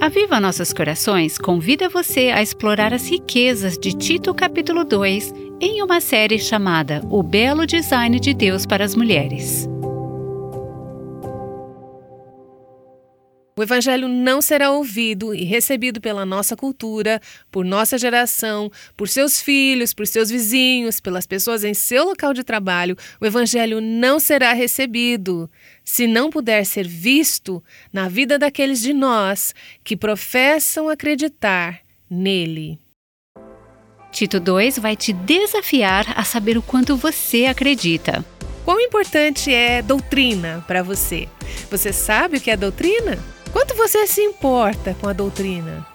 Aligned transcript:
A 0.00 0.08
Viva 0.08 0.40
Nossos 0.40 0.72
Corações 0.72 1.36
convida 1.36 1.86
você 1.86 2.30
a 2.30 2.40
explorar 2.40 2.94
as 2.94 3.06
riquezas 3.06 3.76
de 3.76 3.92
Tito 3.92 4.32
capítulo 4.32 4.82
2 4.82 5.30
em 5.60 5.82
uma 5.82 6.00
série 6.00 6.38
chamada 6.38 7.02
O 7.10 7.22
Belo 7.22 7.66
Design 7.66 8.18
de 8.18 8.32
Deus 8.32 8.64
para 8.64 8.82
as 8.82 8.94
Mulheres. 8.94 9.69
O 13.60 13.62
Evangelho 13.62 14.08
não 14.08 14.40
será 14.40 14.70
ouvido 14.70 15.34
e 15.34 15.44
recebido 15.44 16.00
pela 16.00 16.24
nossa 16.24 16.56
cultura, 16.56 17.20
por 17.50 17.62
nossa 17.62 17.98
geração, 17.98 18.72
por 18.96 19.06
seus 19.06 19.42
filhos, 19.42 19.92
por 19.92 20.06
seus 20.06 20.30
vizinhos, 20.30 20.98
pelas 20.98 21.26
pessoas 21.26 21.62
em 21.62 21.74
seu 21.74 22.04
local 22.04 22.32
de 22.32 22.42
trabalho. 22.42 22.96
O 23.20 23.26
Evangelho 23.26 23.78
não 23.78 24.18
será 24.18 24.54
recebido 24.54 25.46
se 25.84 26.06
não 26.06 26.30
puder 26.30 26.64
ser 26.64 26.88
visto 26.88 27.62
na 27.92 28.08
vida 28.08 28.38
daqueles 28.38 28.80
de 28.80 28.94
nós 28.94 29.54
que 29.84 29.94
professam 29.94 30.88
acreditar 30.88 31.80
nele. 32.08 32.78
Tito 34.10 34.40
2 34.40 34.78
vai 34.78 34.96
te 34.96 35.12
desafiar 35.12 36.18
a 36.18 36.24
saber 36.24 36.56
o 36.56 36.62
quanto 36.62 36.96
você 36.96 37.44
acredita. 37.44 38.24
Quão 38.64 38.80
importante 38.80 39.52
é 39.52 39.82
doutrina 39.82 40.64
para 40.66 40.82
você? 40.82 41.28
Você 41.70 41.92
sabe 41.92 42.38
o 42.38 42.40
que 42.40 42.50
é 42.50 42.56
doutrina? 42.56 43.18
Quanto 43.52 43.74
você 43.74 44.06
se 44.06 44.20
importa 44.20 44.96
com 45.00 45.08
a 45.08 45.12
doutrina? 45.12 45.86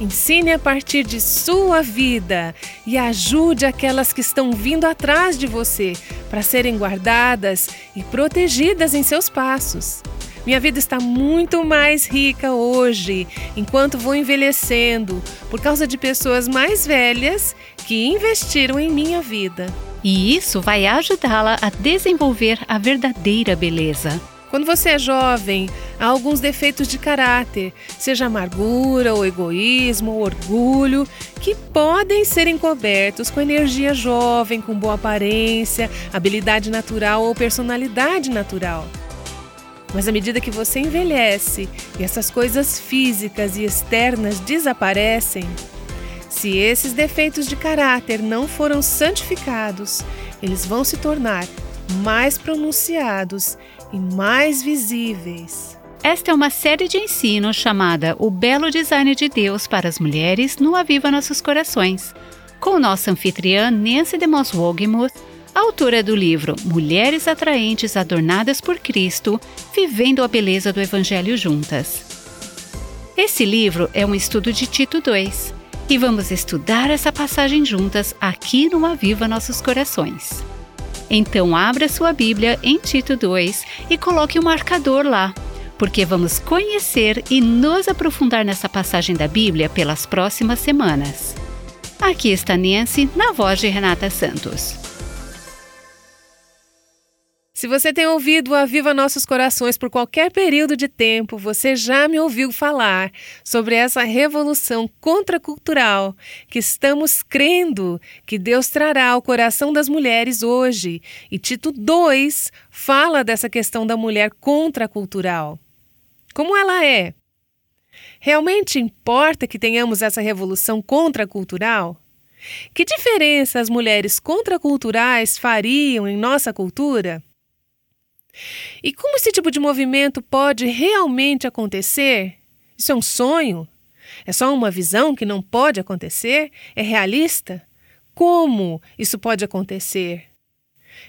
Ensine 0.00 0.52
a 0.52 0.58
partir 0.58 1.04
de 1.04 1.20
sua 1.20 1.82
vida 1.82 2.54
e 2.86 2.96
ajude 2.96 3.66
aquelas 3.66 4.12
que 4.12 4.20
estão 4.20 4.52
vindo 4.52 4.84
atrás 4.84 5.36
de 5.36 5.46
você 5.46 5.94
para 6.30 6.42
serem 6.42 6.78
guardadas 6.78 7.68
e 7.96 8.02
protegidas 8.04 8.94
em 8.94 9.02
seus 9.02 9.28
passos. 9.28 10.02
Minha 10.46 10.60
vida 10.60 10.78
está 10.78 10.98
muito 10.98 11.64
mais 11.64 12.06
rica 12.06 12.52
hoje, 12.52 13.26
enquanto 13.56 13.98
vou 13.98 14.14
envelhecendo, 14.14 15.22
por 15.50 15.60
causa 15.60 15.86
de 15.86 15.98
pessoas 15.98 16.48
mais 16.48 16.86
velhas 16.86 17.54
que 17.86 18.06
investiram 18.06 18.78
em 18.78 18.90
minha 18.90 19.20
vida. 19.20 19.66
E 20.02 20.36
isso 20.36 20.60
vai 20.60 20.86
ajudá-la 20.86 21.58
a 21.60 21.70
desenvolver 21.70 22.60
a 22.68 22.78
verdadeira 22.78 23.56
beleza. 23.56 24.20
Quando 24.50 24.64
você 24.64 24.90
é 24.90 24.98
jovem, 24.98 25.68
há 26.00 26.06
alguns 26.06 26.40
defeitos 26.40 26.88
de 26.88 26.98
caráter, 26.98 27.72
seja 27.98 28.26
amargura, 28.26 29.14
ou 29.14 29.26
egoísmo, 29.26 30.12
ou 30.12 30.22
orgulho, 30.22 31.06
que 31.40 31.54
podem 31.54 32.24
ser 32.24 32.46
encobertos 32.46 33.30
com 33.30 33.40
energia 33.40 33.92
jovem, 33.92 34.60
com 34.60 34.74
boa 34.74 34.94
aparência, 34.94 35.90
habilidade 36.12 36.70
natural 36.70 37.22
ou 37.24 37.34
personalidade 37.34 38.30
natural. 38.30 38.86
Mas 39.94 40.08
à 40.08 40.12
medida 40.12 40.40
que 40.40 40.50
você 40.50 40.80
envelhece 40.80 41.68
e 41.98 42.04
essas 42.04 42.30
coisas 42.30 42.78
físicas 42.78 43.56
e 43.56 43.64
externas 43.64 44.38
desaparecem, 44.40 45.44
se 46.28 46.56
esses 46.56 46.92
defeitos 46.92 47.46
de 47.46 47.56
caráter 47.56 48.20
não 48.20 48.46
foram 48.46 48.80
santificados, 48.82 50.02
eles 50.42 50.64
vão 50.64 50.84
se 50.84 50.96
tornar 50.96 51.46
mais 52.02 52.36
pronunciados 52.36 53.56
e 53.92 53.98
mais 53.98 54.62
visíveis. 54.62 55.78
Esta 56.02 56.30
é 56.30 56.34
uma 56.34 56.50
série 56.50 56.88
de 56.88 56.96
ensino 56.96 57.52
chamada 57.52 58.14
O 58.18 58.30
Belo 58.30 58.70
Design 58.70 59.14
de 59.14 59.28
Deus 59.28 59.66
para 59.66 59.88
as 59.88 59.98
Mulheres 59.98 60.56
no 60.56 60.76
Aviva 60.76 61.10
Nossos 61.10 61.40
Corações, 61.40 62.14
com 62.60 62.78
nossa 62.78 63.10
anfitriã 63.10 63.70
Nancy 63.70 64.16
DeMoss 64.16 64.56
Wogemuth, 64.56 65.12
autora 65.54 66.02
do 66.02 66.14
livro 66.14 66.54
Mulheres 66.64 67.26
Atraentes 67.26 67.96
Adornadas 67.96 68.60
por 68.60 68.78
Cristo, 68.78 69.40
Vivendo 69.74 70.22
a 70.22 70.28
Beleza 70.28 70.72
do 70.72 70.80
Evangelho 70.80 71.36
Juntas. 71.36 72.04
Esse 73.16 73.44
livro 73.44 73.90
é 73.92 74.06
um 74.06 74.14
estudo 74.14 74.52
de 74.52 74.66
Tito 74.66 75.00
2 75.00 75.54
e 75.90 75.98
vamos 75.98 76.30
estudar 76.30 76.90
essa 76.90 77.10
passagem 77.10 77.64
juntas 77.64 78.14
aqui 78.20 78.68
no 78.68 78.86
Aviva 78.86 79.26
Nossos 79.26 79.60
Corações. 79.60 80.44
Então 81.10 81.56
abra 81.56 81.88
sua 81.88 82.12
Bíblia 82.12 82.58
em 82.62 82.78
Tito 82.78 83.16
2 83.16 83.64
e 83.90 83.96
coloque 83.96 84.38
o 84.38 84.42
um 84.42 84.44
marcador 84.44 85.06
lá, 85.06 85.34
porque 85.78 86.04
vamos 86.04 86.38
conhecer 86.38 87.24
e 87.30 87.40
nos 87.40 87.88
aprofundar 87.88 88.44
nessa 88.44 88.68
passagem 88.68 89.16
da 89.16 89.28
Bíblia 89.28 89.68
pelas 89.68 90.04
próximas 90.04 90.58
semanas. 90.58 91.34
Aqui 92.00 92.30
está 92.30 92.56
Nancy 92.56 93.08
na 93.16 93.32
voz 93.32 93.58
de 93.58 93.68
Renata 93.68 94.08
Santos. 94.10 94.87
Se 97.58 97.66
você 97.66 97.92
tem 97.92 98.06
ouvido 98.06 98.54
a 98.54 98.64
Viva 98.64 98.94
Nossos 98.94 99.26
Corações 99.26 99.76
por 99.76 99.90
qualquer 99.90 100.30
período 100.30 100.76
de 100.76 100.86
tempo, 100.86 101.36
você 101.36 101.74
já 101.74 102.06
me 102.06 102.16
ouviu 102.16 102.52
falar 102.52 103.10
sobre 103.42 103.74
essa 103.74 104.04
revolução 104.04 104.88
contracultural 105.00 106.14
que 106.48 106.60
estamos 106.60 107.20
crendo 107.20 108.00
que 108.24 108.38
Deus 108.38 108.68
trará 108.68 109.08
ao 109.08 109.20
coração 109.20 109.72
das 109.72 109.88
mulheres 109.88 110.44
hoje. 110.44 111.02
E 111.32 111.36
Tito 111.36 111.72
2 111.72 112.52
fala 112.70 113.24
dessa 113.24 113.50
questão 113.50 113.84
da 113.84 113.96
mulher 113.96 114.30
contracultural. 114.38 115.58
Como 116.32 116.56
ela 116.56 116.86
é? 116.86 117.12
Realmente 118.20 118.78
importa 118.78 119.48
que 119.48 119.58
tenhamos 119.58 120.00
essa 120.00 120.20
revolução 120.20 120.80
contracultural? 120.80 122.00
Que 122.72 122.84
diferença 122.84 123.58
as 123.58 123.68
mulheres 123.68 124.20
contraculturais 124.20 125.36
fariam 125.36 126.06
em 126.06 126.16
nossa 126.16 126.52
cultura? 126.52 127.20
E 128.82 128.92
como 128.92 129.16
esse 129.16 129.32
tipo 129.32 129.50
de 129.50 129.60
movimento 129.60 130.22
pode 130.22 130.66
realmente 130.66 131.46
acontecer? 131.46 132.36
Isso 132.76 132.92
é 132.92 132.94
um 132.94 133.02
sonho? 133.02 133.66
É 134.24 134.32
só 134.32 134.52
uma 134.54 134.70
visão 134.70 135.14
que 135.14 135.26
não 135.26 135.42
pode 135.42 135.80
acontecer? 135.80 136.50
É 136.74 136.82
realista? 136.82 137.62
Como 138.14 138.80
isso 138.98 139.18
pode 139.18 139.44
acontecer? 139.44 140.24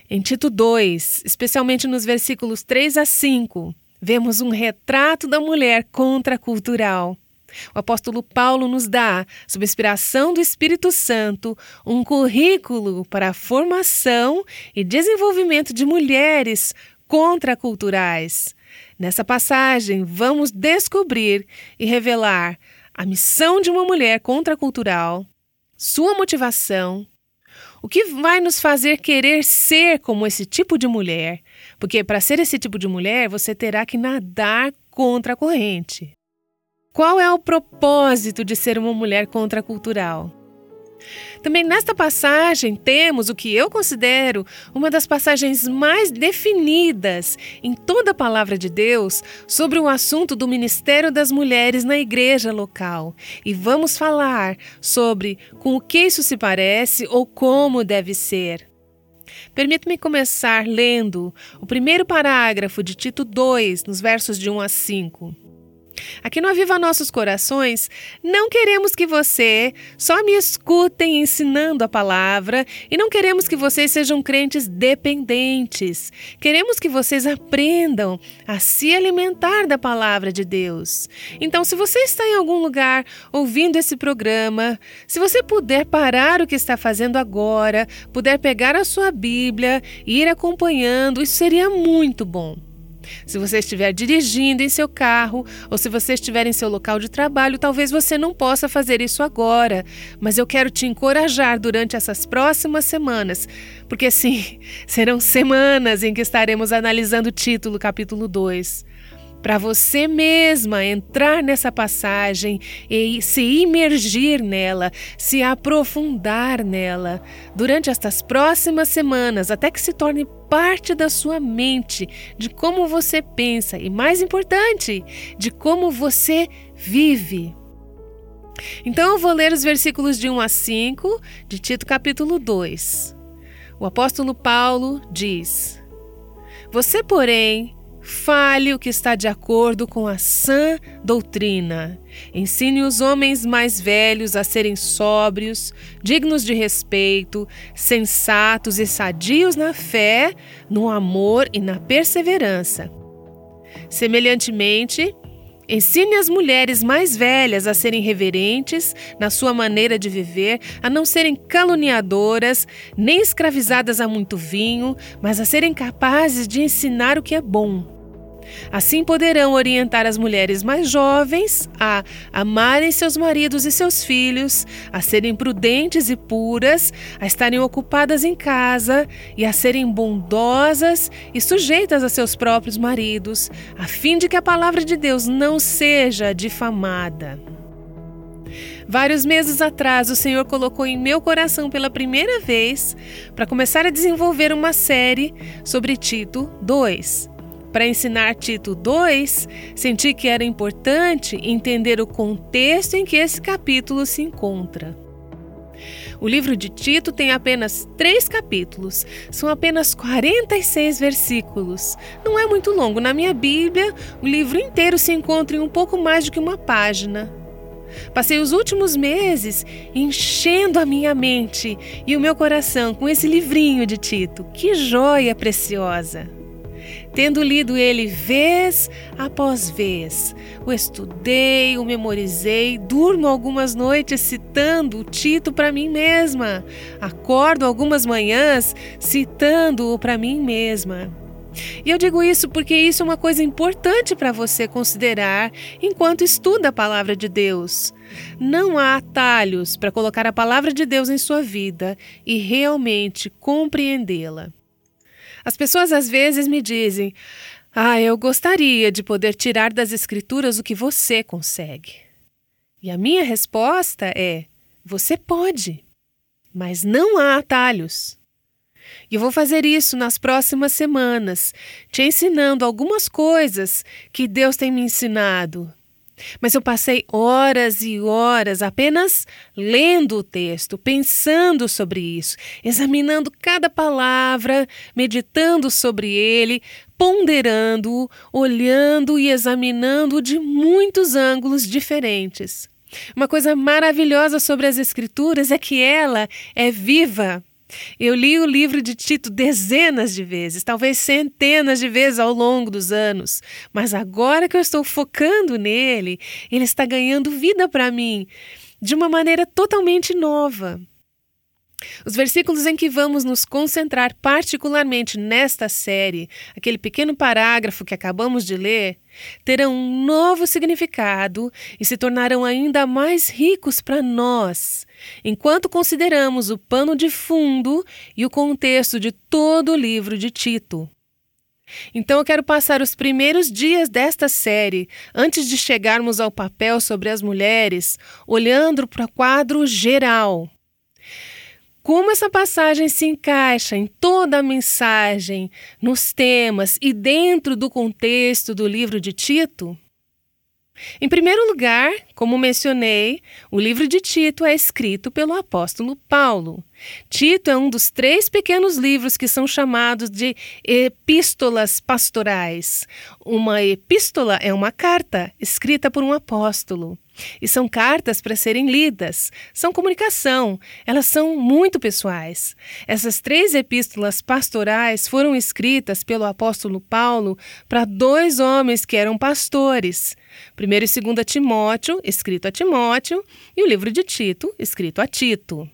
Em 0.10 0.22
Tito 0.22 0.50
2, 0.50 1.24
especialmente 1.26 1.88
nos 1.88 2.06
versículos 2.06 2.64
3 2.64 2.98
a 2.98 3.06
5, 3.06 3.74
vemos 4.02 4.42
um 4.42 4.50
retrato 4.50 5.28
da 5.28 5.40
mulher 5.40 5.88
contracultural. 5.92 7.18
O 7.74 7.80
apóstolo 7.80 8.22
Paulo 8.22 8.68
nos 8.68 8.88
dá, 8.88 9.26
sob 9.48 9.66
inspiração 9.66 10.34
do 10.34 10.42
Espírito 10.42 10.92
Santo, 10.92 11.58
um 11.86 12.04
currículo 12.04 13.04
para 13.06 13.30
a 13.30 13.34
formação 13.34 14.44
e 14.76 14.84
desenvolvimento 14.84 15.74
de 15.74 15.86
mulheres 15.86 16.74
contraculturais. 17.10 18.56
Nessa 18.98 19.26
passagem, 19.26 20.06
vamos 20.06 20.52
descobrir 20.52 21.46
e 21.78 21.86
revelar 21.86 22.58
a 22.94 23.06
missão 23.06 23.60
de 23.60 23.70
uma 23.72 23.84
mulher 23.84 24.20
contracultural, 24.20 25.26
sua 25.76 26.14
motivação, 26.14 27.08
o 27.82 27.90
que 27.90 28.06
vai 28.06 28.40
nos 28.40 28.62
fazer 28.62 28.98
querer 28.98 29.44
ser 29.44 30.00
como 30.00 30.28
esse 30.28 30.46
tipo 30.46 30.78
de 30.78 30.88
mulher, 30.88 31.42
porque 31.80 32.04
para 32.04 32.22
ser 32.22 32.40
esse 32.40 32.60
tipo 32.60 32.78
de 32.78 32.88
mulher 32.88 33.28
você 33.28 33.56
terá 33.56 33.86
que 33.86 33.98
nadar 33.98 34.72
contra 34.92 35.34
a 35.34 35.36
corrente. 35.36 36.12
Qual 36.94 37.20
é 37.20 37.32
o 37.32 37.40
propósito 37.40 38.46
de 38.46 38.56
ser 38.56 38.78
uma 38.78 38.94
mulher 38.94 39.26
contracultural? 39.28 40.39
Também 41.42 41.64
nesta 41.64 41.96
passagem 41.96 42.76
temos 42.76 43.30
o 43.30 43.36
que 43.36 43.54
eu 43.54 43.70
considero 43.70 44.46
uma 44.74 44.90
das 44.90 45.08
passagens 45.08 45.68
mais 45.68 46.12
definidas 46.12 47.38
em 47.64 47.74
toda 47.74 48.12
a 48.12 48.16
palavra 48.16 48.58
de 48.58 48.70
Deus 48.70 49.24
sobre 49.48 49.80
o 49.80 49.88
assunto 49.88 50.36
do 50.36 50.48
ministério 50.48 51.12
das 51.12 51.32
mulheres 51.32 51.84
na 51.84 51.98
igreja 51.98 52.52
local. 52.52 53.16
E 53.46 53.54
vamos 53.54 53.98
falar 53.98 54.58
sobre 54.82 55.38
com 55.60 55.76
o 55.76 55.82
que 55.82 56.00
isso 56.00 56.24
se 56.24 56.38
parece 56.38 57.08
ou 57.10 57.26
como 57.26 57.84
deve 57.84 58.14
ser. 58.14 58.68
Permita-me 59.54 59.98
começar 59.98 60.66
lendo 60.66 61.34
o 61.62 61.66
primeiro 61.66 62.06
parágrafo 62.06 62.84
de 62.84 62.96
Tito 62.96 63.24
2, 63.24 63.86
nos 63.86 64.02
versos 64.02 64.38
de 64.38 64.50
1 64.50 64.60
a 64.60 64.70
5. 64.70 65.49
Aqui 66.24 66.42
no 66.42 66.48
Aviva 66.48 66.80
Nossos 66.80 67.10
Corações, 67.10 67.90
não 68.24 68.50
queremos 68.50 68.94
que 68.94 69.08
você 69.08 69.74
só 69.98 70.24
me 70.24 70.34
escutem 70.34 71.22
ensinando 71.22 71.84
a 71.84 71.90
palavra 71.90 72.66
e 72.90 72.98
não 72.98 73.10
queremos 73.10 73.48
que 73.48 73.56
vocês 73.56 73.92
sejam 73.92 74.22
crentes 74.22 74.68
dependentes. 74.68 76.12
Queremos 76.40 76.80
que 76.80 76.90
vocês 76.90 77.26
aprendam 77.26 78.20
a 78.48 78.60
se 78.60 78.94
alimentar 78.94 79.68
da 79.68 79.78
palavra 79.78 80.32
de 80.32 80.46
Deus. 80.46 81.10
Então, 81.40 81.64
se 81.64 81.76
você 81.76 82.00
está 82.00 82.24
em 82.26 82.36
algum 82.36 82.60
lugar 82.60 83.06
ouvindo 83.32 83.78
esse 83.78 83.98
programa, 83.98 84.80
se 85.08 85.20
você 85.20 85.42
puder 85.42 85.86
parar 85.86 86.42
o 86.42 86.48
que 86.48 86.56
está 86.56 86.78
fazendo 86.78 87.18
agora, 87.18 87.88
puder 88.14 88.38
pegar 88.38 88.76
a 88.76 88.86
sua 88.86 89.12
Bíblia 89.12 89.82
e 90.06 90.22
ir 90.22 90.28
acompanhando, 90.28 91.22
isso 91.22 91.34
seria 91.34 91.70
muito 91.70 92.26
bom. 92.26 92.69
Se 93.26 93.38
você 93.38 93.60
estiver 93.60 93.94
dirigindo 93.94 94.64
em 94.64 94.70
seu 94.70 94.88
carro 94.88 95.46
ou 95.70 95.78
se 95.78 95.90
você 95.90 96.14
estiver 96.14 96.48
em 96.48 96.54
seu 96.54 96.70
local 96.70 97.00
de 97.00 97.10
trabalho, 97.10 97.58
talvez 97.58 97.92
você 97.92 98.18
não 98.18 98.34
possa 98.34 98.70
fazer 98.70 99.02
isso 99.02 99.24
agora, 99.24 99.86
mas 100.20 100.38
eu 100.38 100.46
quero 100.46 100.70
te 100.70 100.86
encorajar 100.86 101.60
durante 101.60 101.96
essas 101.96 102.26
próximas 102.26 102.86
semanas, 102.86 103.48
porque 103.88 104.10
sim, 104.12 104.60
serão 104.88 105.20
semanas 105.20 106.04
em 106.04 106.14
que 106.14 106.22
estaremos 106.22 106.72
analisando 106.72 107.30
o 107.30 107.32
título 107.32 107.80
capítulo 107.80 108.28
2. 108.28 108.86
Para 109.42 109.58
você 109.58 110.08
mesma 110.08 110.84
entrar 110.84 111.42
nessa 111.42 111.72
passagem 111.72 112.60
e 112.90 113.22
se 113.22 113.42
imergir 113.42 114.42
nela, 114.44 114.92
se 115.18 115.42
aprofundar 115.42 116.64
nela 116.64 117.22
durante 117.56 117.90
estas 117.90 118.22
próximas 118.22 118.90
semanas, 118.90 119.50
até 119.50 119.72
que 119.72 119.80
se 119.80 119.94
torne 119.94 120.26
parte 120.50 120.94
da 120.96 121.10
sua 121.10 121.40
mente, 121.40 122.08
de 122.38 122.50
como 122.50 122.88
você 122.88 123.22
pensa 123.22 123.78
e, 123.78 123.90
mais 123.90 124.22
importante, 124.22 125.04
de 125.38 125.52
como 125.52 125.92
você 125.92 126.48
vive. 126.76 127.56
Então 128.86 129.12
eu 129.14 129.18
vou 129.18 129.34
ler 129.34 129.54
os 129.54 129.64
versículos 129.64 130.20
de 130.20 130.30
1 130.30 130.40
a 130.40 130.50
5 130.50 131.22
de 131.48 131.60
Tito 131.60 131.86
capítulo 131.86 132.40
2. 132.40 133.16
O 133.80 133.86
apóstolo 133.86 134.36
Paulo 134.36 135.02
diz: 135.12 135.82
Você, 136.72 137.02
porém, 137.02 137.74
Fale 138.10 138.74
o 138.74 138.80
que 138.80 138.90
está 138.90 139.14
de 139.14 139.28
acordo 139.28 139.88
com 139.88 140.08
a 140.08 140.18
sã 140.18 140.80
doutrina. 141.04 142.02
Ensine 142.34 142.82
os 142.82 143.02
homens 143.02 143.46
mais 143.46 143.80
velhos 143.80 144.36
a 144.36 144.44
serem 144.44 144.76
sóbrios, 144.76 145.72
dignos 146.02 146.44
de 146.44 146.56
respeito, 146.56 147.48
sensatos 147.76 148.80
e 148.80 148.88
sadios 148.88 149.56
na 149.56 149.76
fé, 149.76 150.34
no 150.68 150.90
amor 150.90 151.48
e 151.54 151.62
na 151.62 151.80
perseverança. 151.80 152.92
Semelhantemente, 153.92 155.16
Ensine 155.72 156.16
as 156.16 156.28
mulheres 156.28 156.84
mais 156.84 157.16
velhas 157.16 157.68
a 157.68 157.76
serem 157.76 158.02
reverentes 158.02 158.96
na 159.20 159.30
sua 159.30 159.54
maneira 159.54 160.00
de 160.00 160.10
viver, 160.10 160.60
a 160.82 160.90
não 160.90 161.06
serem 161.06 161.36
caluniadoras, 161.36 162.68
nem 162.98 163.22
escravizadas 163.22 164.02
a 164.02 164.08
muito 164.08 164.36
vinho, 164.36 164.96
mas 165.22 165.40
a 165.40 165.46
serem 165.46 165.72
capazes 165.72 166.48
de 166.48 166.64
ensinar 166.64 167.20
o 167.20 167.22
que 167.22 167.36
é 167.36 167.42
bom. 167.42 167.99
Assim 168.72 169.04
poderão 169.04 169.54
orientar 169.54 170.06
as 170.06 170.18
mulheres 170.18 170.64
mais 170.64 170.90
jovens 170.90 171.70
a 171.80 172.04
amarem 172.32 172.92
seus 172.92 173.18
maridos 173.18 173.66
e 173.66 173.72
seus 173.72 174.04
filhos, 174.04 174.66
a 174.92 175.02
serem 175.02 175.36
prudentes 175.36 176.10
e 176.10 176.16
puras, 176.16 176.94
a 177.20 177.26
estarem 177.26 177.60
ocupadas 177.60 178.24
em 178.24 178.36
casa 178.36 179.08
e 179.38 179.46
a 179.46 179.54
serem 179.54 179.92
bondosas 179.92 181.12
e 181.34 181.42
sujeitas 181.42 182.04
a 182.04 182.10
seus 182.10 182.36
próprios 182.36 182.78
maridos, 182.78 183.50
a 183.78 183.86
fim 183.86 184.18
de 184.18 184.28
que 184.28 184.36
a 184.36 184.42
palavra 184.42 184.84
de 184.84 184.96
Deus 184.96 185.28
não 185.28 185.60
seja 185.60 186.34
difamada. 186.34 187.40
Vários 188.88 189.24
meses 189.24 189.62
atrás, 189.62 190.10
o 190.10 190.16
Senhor 190.16 190.44
colocou 190.46 190.86
em 190.86 190.98
meu 190.98 191.22
coração 191.22 191.70
pela 191.70 191.90
primeira 191.90 192.40
vez 192.40 192.98
para 193.36 193.46
começar 193.46 193.86
a 193.86 193.92
desenvolver 193.92 194.52
uma 194.52 194.74
série 194.74 195.34
sobre 195.64 195.96
Tito 195.96 196.52
2. 196.62 197.29
Para 197.72 197.88
ensinar 197.88 198.36
Tito 198.36 198.74
2, 198.74 199.48
senti 199.76 200.14
que 200.14 200.28
era 200.28 200.44
importante 200.44 201.40
entender 201.42 202.02
o 202.02 202.08
contexto 202.08 202.96
em 202.96 203.06
que 203.06 203.16
esse 203.16 203.40
capítulo 203.40 204.06
se 204.06 204.24
encontra. 204.24 204.98
O 206.20 206.28
livro 206.28 206.58
de 206.58 206.68
Tito 206.68 207.12
tem 207.12 207.32
apenas 207.32 207.88
três 207.96 208.28
capítulos, 208.28 209.06
são 209.32 209.48
apenas 209.48 209.96
46 209.96 211.00
versículos. 211.00 211.96
Não 212.26 212.38
é 212.38 212.46
muito 212.46 212.72
longo. 212.72 213.00
Na 213.00 213.14
minha 213.14 213.34
Bíblia, 213.34 213.94
o 214.22 214.28
livro 214.28 214.60
inteiro 214.60 214.98
se 214.98 215.14
encontra 215.14 215.56
em 215.56 215.60
um 215.60 215.70
pouco 215.70 215.98
mais 215.98 216.26
do 216.26 216.32
que 216.32 216.40
uma 216.40 216.58
página. 216.58 217.32
Passei 218.14 218.40
os 218.40 218.52
últimos 218.52 218.96
meses 218.96 219.66
enchendo 219.96 220.80
a 220.80 220.86
minha 220.86 221.16
mente 221.16 221.78
e 222.06 222.16
o 222.16 222.20
meu 222.20 222.36
coração 222.36 222.94
com 222.94 223.08
esse 223.08 223.28
livrinho 223.28 223.86
de 223.86 223.98
Tito. 223.98 224.44
Que 224.54 224.76
joia 224.76 225.34
preciosa! 225.34 226.39
Tendo 227.14 227.42
lido 227.42 227.76
ele 227.76 228.08
vez 228.08 228.90
após 229.18 229.70
vez, 229.70 230.36
o 230.66 230.72
estudei, 230.72 231.78
o 231.78 231.84
memorizei, 231.84 232.78
durmo 232.78 233.28
algumas 233.28 233.76
noites 233.76 234.22
citando 234.22 235.00
o 235.00 235.04
Tito 235.04 235.52
para 235.52 235.72
mim 235.72 235.90
mesma, 235.90 236.64
acordo 237.02 237.66
algumas 237.66 238.06
manhãs 238.06 238.76
citando-o 239.00 239.98
para 239.98 240.18
mim 240.18 240.40
mesma. 240.40 241.12
E 241.84 241.90
eu 241.90 241.98
digo 241.98 242.22
isso 242.22 242.48
porque 242.48 242.76
isso 242.76 243.02
é 243.02 243.06
uma 243.06 243.18
coisa 243.18 243.44
importante 243.44 244.16
para 244.16 244.32
você 244.32 244.68
considerar 244.68 245.52
enquanto 245.82 246.24
estuda 246.24 246.70
a 246.70 246.74
palavra 246.74 247.16
de 247.16 247.28
Deus. 247.28 247.94
Não 248.40 248.78
há 248.78 248.98
atalhos 248.98 249.76
para 249.76 249.92
colocar 249.92 250.28
a 250.28 250.34
palavra 250.34 250.72
de 250.72 250.86
Deus 250.86 251.10
em 251.10 251.18
sua 251.18 251.42
vida 251.42 251.98
e 252.26 252.38
realmente 252.38 253.30
compreendê-la. 253.40 254.50
As 255.50 255.58
pessoas 255.58 255.92
às 255.92 256.08
vezes 256.08 256.48
me 256.48 256.62
dizem: 256.62 257.12
Ah, 257.74 258.00
eu 258.00 258.16
gostaria 258.16 258.92
de 258.92 259.02
poder 259.02 259.34
tirar 259.34 259.74
das 259.74 259.92
Escrituras 259.92 260.60
o 260.60 260.64
que 260.64 260.76
você 260.76 261.24
consegue. 261.24 261.94
E 262.84 262.92
a 262.92 263.00
minha 263.00 263.24
resposta 263.24 264.14
é: 264.16 264.46
Você 264.86 265.18
pode, 265.18 265.84
mas 266.54 266.84
não 266.84 267.18
há 267.18 267.38
atalhos. 267.38 268.16
E 269.10 269.16
eu 269.16 269.20
vou 269.20 269.32
fazer 269.32 269.66
isso 269.66 269.98
nas 269.98 270.20
próximas 270.20 270.72
semanas, 270.72 271.52
te 271.92 272.04
ensinando 272.04 272.64
algumas 272.64 273.10
coisas 273.10 273.84
que 274.14 274.28
Deus 274.28 274.56
tem 274.56 274.72
me 274.72 274.82
ensinado 274.82 275.74
mas 276.42 276.54
eu 276.54 276.62
passei 276.62 277.04
horas 277.12 277.82
e 277.82 278.00
horas 278.00 278.62
apenas 278.62 279.26
lendo 279.56 280.18
o 280.18 280.24
texto, 280.24 280.78
pensando 280.78 281.68
sobre 281.68 282.00
isso, 282.00 282.36
examinando 282.64 283.32
cada 283.42 283.70
palavra, 283.70 284.68
meditando 284.96 285.70
sobre 285.70 286.10
ele, 286.10 286.62
ponderando-o, 286.98 288.10
olhando 288.34 289.18
e 289.18 289.30
examinando 289.30 290.22
de 290.22 290.38
muitos 290.38 291.16
ângulos 291.16 291.68
diferentes. 291.68 292.70
Uma 293.16 293.28
coisa 293.28 293.56
maravilhosa 293.56 294.40
sobre 294.40 294.68
as 294.68 294.78
Escrituras 294.78 295.52
é 295.52 295.58
que 295.58 295.82
ela 295.82 296.28
é 296.56 296.72
viva. 296.72 297.44
Eu 298.00 298.16
li 298.16 298.40
o 298.40 298.46
livro 298.46 298.82
de 298.82 298.96
Tito 298.96 299.30
dezenas 299.30 300.14
de 300.14 300.24
vezes, 300.24 300.64
talvez 300.64 300.98
centenas 300.98 301.80
de 301.80 301.88
vezes 301.88 302.20
ao 302.20 302.34
longo 302.34 302.72
dos 302.72 302.92
anos, 302.92 303.42
mas 303.72 303.94
agora 303.94 304.50
que 304.50 304.58
eu 304.58 304.62
estou 304.62 304.84
focando 304.84 305.58
nele, 305.58 306.20
ele 306.52 306.64
está 306.64 306.86
ganhando 306.86 307.32
vida 307.32 307.68
para 307.70 307.92
mim 307.92 308.28
de 308.82 308.96
uma 308.96 309.10
maneira 309.10 309.46
totalmente 309.46 310.16
nova. 310.16 310.80
Os 312.06 312.14
versículos 312.14 312.66
em 312.66 312.76
que 312.76 312.90
vamos 312.90 313.24
nos 313.24 313.46
concentrar 313.46 314.14
particularmente 314.22 315.18
nesta 315.18 315.70
série, 315.70 316.30
aquele 316.56 316.78
pequeno 316.78 317.16
parágrafo 317.16 317.86
que 317.86 317.94
acabamos 317.94 318.46
de 318.46 318.58
ler, 318.58 318.98
terão 319.46 319.74
um 319.74 320.06
novo 320.06 320.46
significado 320.46 321.52
e 321.80 321.86
se 321.86 321.96
tornarão 321.98 322.44
ainda 322.44 322.86
mais 322.86 323.30
ricos 323.30 323.80
para 323.80 324.02
nós, 324.02 324.86
enquanto 325.24 325.70
consideramos 325.70 326.50
o 326.50 326.58
pano 326.58 326.96
de 326.96 327.10
fundo 327.10 327.86
e 328.16 328.26
o 328.26 328.30
contexto 328.30 329.00
de 329.00 329.12
todo 329.12 329.74
o 329.74 329.78
livro 329.78 330.18
de 330.18 330.30
Tito. 330.30 330.90
Então 331.94 332.18
eu 332.18 332.26
quero 332.26 332.44
passar 332.44 332.82
os 332.82 332.96
primeiros 332.96 333.52
dias 333.52 333.90
desta 333.90 334.28
série, 334.28 334.90
antes 335.14 335.48
de 335.48 335.58
chegarmos 335.58 336.20
ao 336.20 336.32
papel 336.32 336.82
sobre 336.82 337.10
as 337.10 337.22
mulheres, 337.22 337.98
olhando 338.26 338.88
para 338.88 339.06
o 339.06 339.12
quadro 339.12 339.68
geral 339.68 340.50
como 341.90 342.12
essa 342.12 342.30
passagem 342.30 342.88
se 342.88 343.08
encaixa 343.08 343.76
em 343.76 343.88
toda 343.88 344.38
a 344.38 344.44
mensagem, 344.44 345.50
nos 345.82 346.14
temas 346.14 346.78
e 346.80 346.94
dentro 346.94 347.56
do 347.56 347.68
contexto 347.68 348.54
do 348.54 348.68
livro 348.68 349.02
de 349.02 349.12
Tito? 349.12 349.76
Em 351.02 351.10
primeiro 351.10 351.48
lugar, 351.48 351.92
como 352.16 352.38
mencionei, 352.38 353.22
o 353.52 353.60
livro 353.60 353.88
de 353.88 354.00
Tito 354.00 354.46
é 354.46 354.54
escrito 354.54 355.12
pelo 355.12 355.34
apóstolo 355.34 355.96
Paulo. 355.96 356.64
Tito 357.10 357.50
é 357.50 357.58
um 357.58 357.70
dos 357.70 357.90
três 357.90 358.30
pequenos 358.30 358.78
livros 358.78 359.18
que 359.18 359.28
são 359.28 359.46
chamados 359.46 360.10
de 360.10 360.36
epístolas 360.64 361.80
pastorais. 361.80 362.88
Uma 363.26 363.64
epístola 363.64 364.38
é 364.42 364.54
uma 364.54 364.72
carta 364.72 365.32
escrita 365.40 365.92
por 365.92 366.04
um 366.04 366.14
apóstolo. 366.14 366.98
E 367.42 367.48
são 367.48 367.68
cartas 367.68 368.22
para 368.22 368.36
serem 368.36 368.70
lidas, 368.70 369.32
são 369.54 369.74
comunicação, 369.74 370.60
elas 370.86 371.06
são 371.06 371.36
muito 371.36 371.80
pessoais. 371.80 372.56
Essas 372.88 373.22
três 373.22 373.54
epístolas 373.54 374.22
pastorais 374.22 375.08
foram 375.08 375.36
escritas 375.36 376.04
pelo 376.04 376.26
apóstolo 376.26 376.80
Paulo 376.80 377.38
para 377.68 377.86
dois 377.86 378.40
homens 378.40 378.86
que 378.86 378.98
eram 378.98 379.18
pastores. 379.18 380.16
Primeiro 380.56 380.86
e 380.86 380.88
segunda 380.88 381.24
Timóteo, 381.24 382.00
escrito 382.04 382.48
a 382.48 382.52
Timóteo, 382.52 383.24
e 383.56 383.64
o 383.64 383.68
livro 383.68 383.92
de 383.92 384.04
Tito, 384.04 384.54
escrito 384.58 385.02
a 385.02 385.08
Tito. 385.08 385.70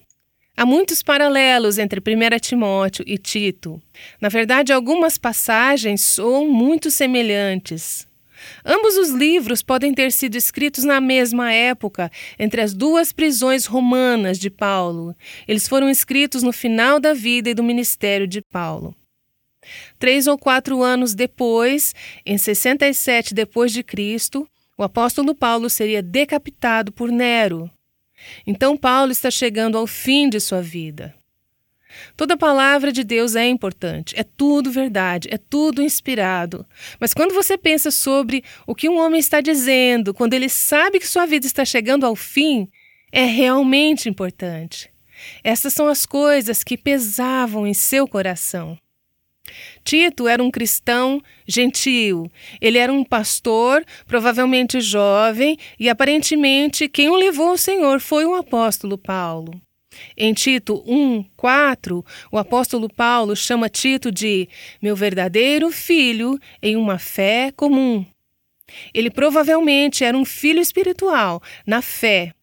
Há 0.58 0.66
muitos 0.66 1.04
paralelos 1.04 1.78
entre 1.78 2.00
1 2.00 2.40
Timóteo 2.40 3.04
e 3.06 3.18
Tito. 3.18 3.82
Na 4.22 4.30
verdade, 4.30 4.72
algumas 4.72 5.18
passagens 5.18 6.00
são 6.00 6.48
muito 6.48 6.90
semelhantes. 6.90 8.08
Ambos 8.66 8.98
os 8.98 9.10
livros 9.10 9.62
podem 9.62 9.94
ter 9.94 10.12
sido 10.12 10.36
escritos 10.36 10.84
na 10.84 11.00
mesma 11.00 11.52
época, 11.52 12.12
entre 12.38 12.62
as 12.62 12.74
duas 12.74 13.12
prisões 13.12 13.66
romanas 13.66 14.40
de 14.40 14.50
Paulo. 14.50 15.16
Eles 15.48 15.68
foram 15.68 15.90
escritos 15.90 16.44
no 16.44 16.52
final 16.52 17.00
da 17.00 17.14
vida 17.14 17.50
e 17.50 17.54
do 17.54 17.64
ministério 17.64 18.28
de 18.28 18.42
Paulo. 18.42 18.96
Três 19.98 20.28
ou 20.28 20.38
quatro 20.38 20.84
anos 20.84 21.14
depois, 21.14 21.94
em 22.26 22.38
67 22.38 23.34
depois 23.34 23.72
de 23.72 23.84
Cristo, 23.84 24.48
o 24.78 24.84
apóstolo 24.84 25.34
Paulo 25.34 25.70
seria 25.70 26.04
decapitado 26.04 26.92
por 26.92 27.12
Nero. 27.12 27.70
Então 28.46 28.78
Paulo 28.78 29.12
está 29.12 29.32
chegando 29.32 29.78
ao 29.78 29.88
fim 29.88 30.30
de 30.30 30.40
sua 30.40 30.62
vida. 30.62 31.14
Toda 32.16 32.38
palavra 32.38 32.92
de 32.92 33.04
Deus 33.04 33.36
é 33.36 33.48
importante, 33.48 34.14
é 34.18 34.24
tudo 34.24 34.72
verdade, 34.72 35.28
é 35.32 35.38
tudo 35.38 35.82
inspirado. 35.82 36.66
Mas 37.00 37.14
quando 37.14 37.34
você 37.34 37.58
pensa 37.58 37.92
sobre 37.92 38.44
o 38.66 38.74
que 38.74 38.90
um 38.90 38.98
homem 38.98 39.20
está 39.20 39.42
dizendo, 39.42 40.14
quando 40.14 40.34
ele 40.34 40.50
sabe 40.50 41.00
que 41.00 41.08
sua 41.08 41.26
vida 41.26 41.46
está 41.46 41.66
chegando 41.66 42.06
ao 42.06 42.16
fim, 42.16 42.68
é 43.12 43.24
realmente 43.24 44.10
importante. 44.10 44.90
Essas 45.44 45.74
são 45.74 45.88
as 45.88 46.06
coisas 46.06 46.64
que 46.64 46.78
pesavam 46.78 47.66
em 47.66 47.74
seu 47.74 48.08
coração. 48.08 48.78
Tito 49.84 50.28
era 50.28 50.44
um 50.44 50.50
cristão 50.50 51.22
gentil. 51.48 52.30
Ele 52.60 52.78
era 52.78 52.92
um 52.92 53.04
pastor, 53.04 53.86
provavelmente 54.08 54.82
jovem, 54.82 55.58
e 55.80 55.88
aparentemente 55.88 56.90
quem 56.90 57.10
o 57.10 57.16
levou 57.16 57.50
ao 57.50 57.58
Senhor 57.58 58.00
foi 58.00 58.26
o 58.26 58.36
apóstolo 58.36 58.98
Paulo. 58.98 59.62
Em 60.18 60.34
Tito 60.34 60.84
1, 60.86 61.24
4, 61.36 62.06
o 62.32 62.38
apóstolo 62.38 62.88
Paulo 62.88 63.36
chama 63.36 63.70
Tito 63.70 64.12
de 64.12 64.48
meu 64.82 64.96
verdadeiro 64.96 65.72
filho 65.72 66.40
em 66.62 66.76
uma 66.76 66.98
fé 67.00 67.52
comum. 67.56 68.06
Ele 68.94 69.10
provavelmente 69.10 70.04
era 70.04 70.18
um 70.18 70.26
filho 70.26 70.60
espiritual, 70.60 71.42
na 71.66 71.82
fé. 71.82 72.34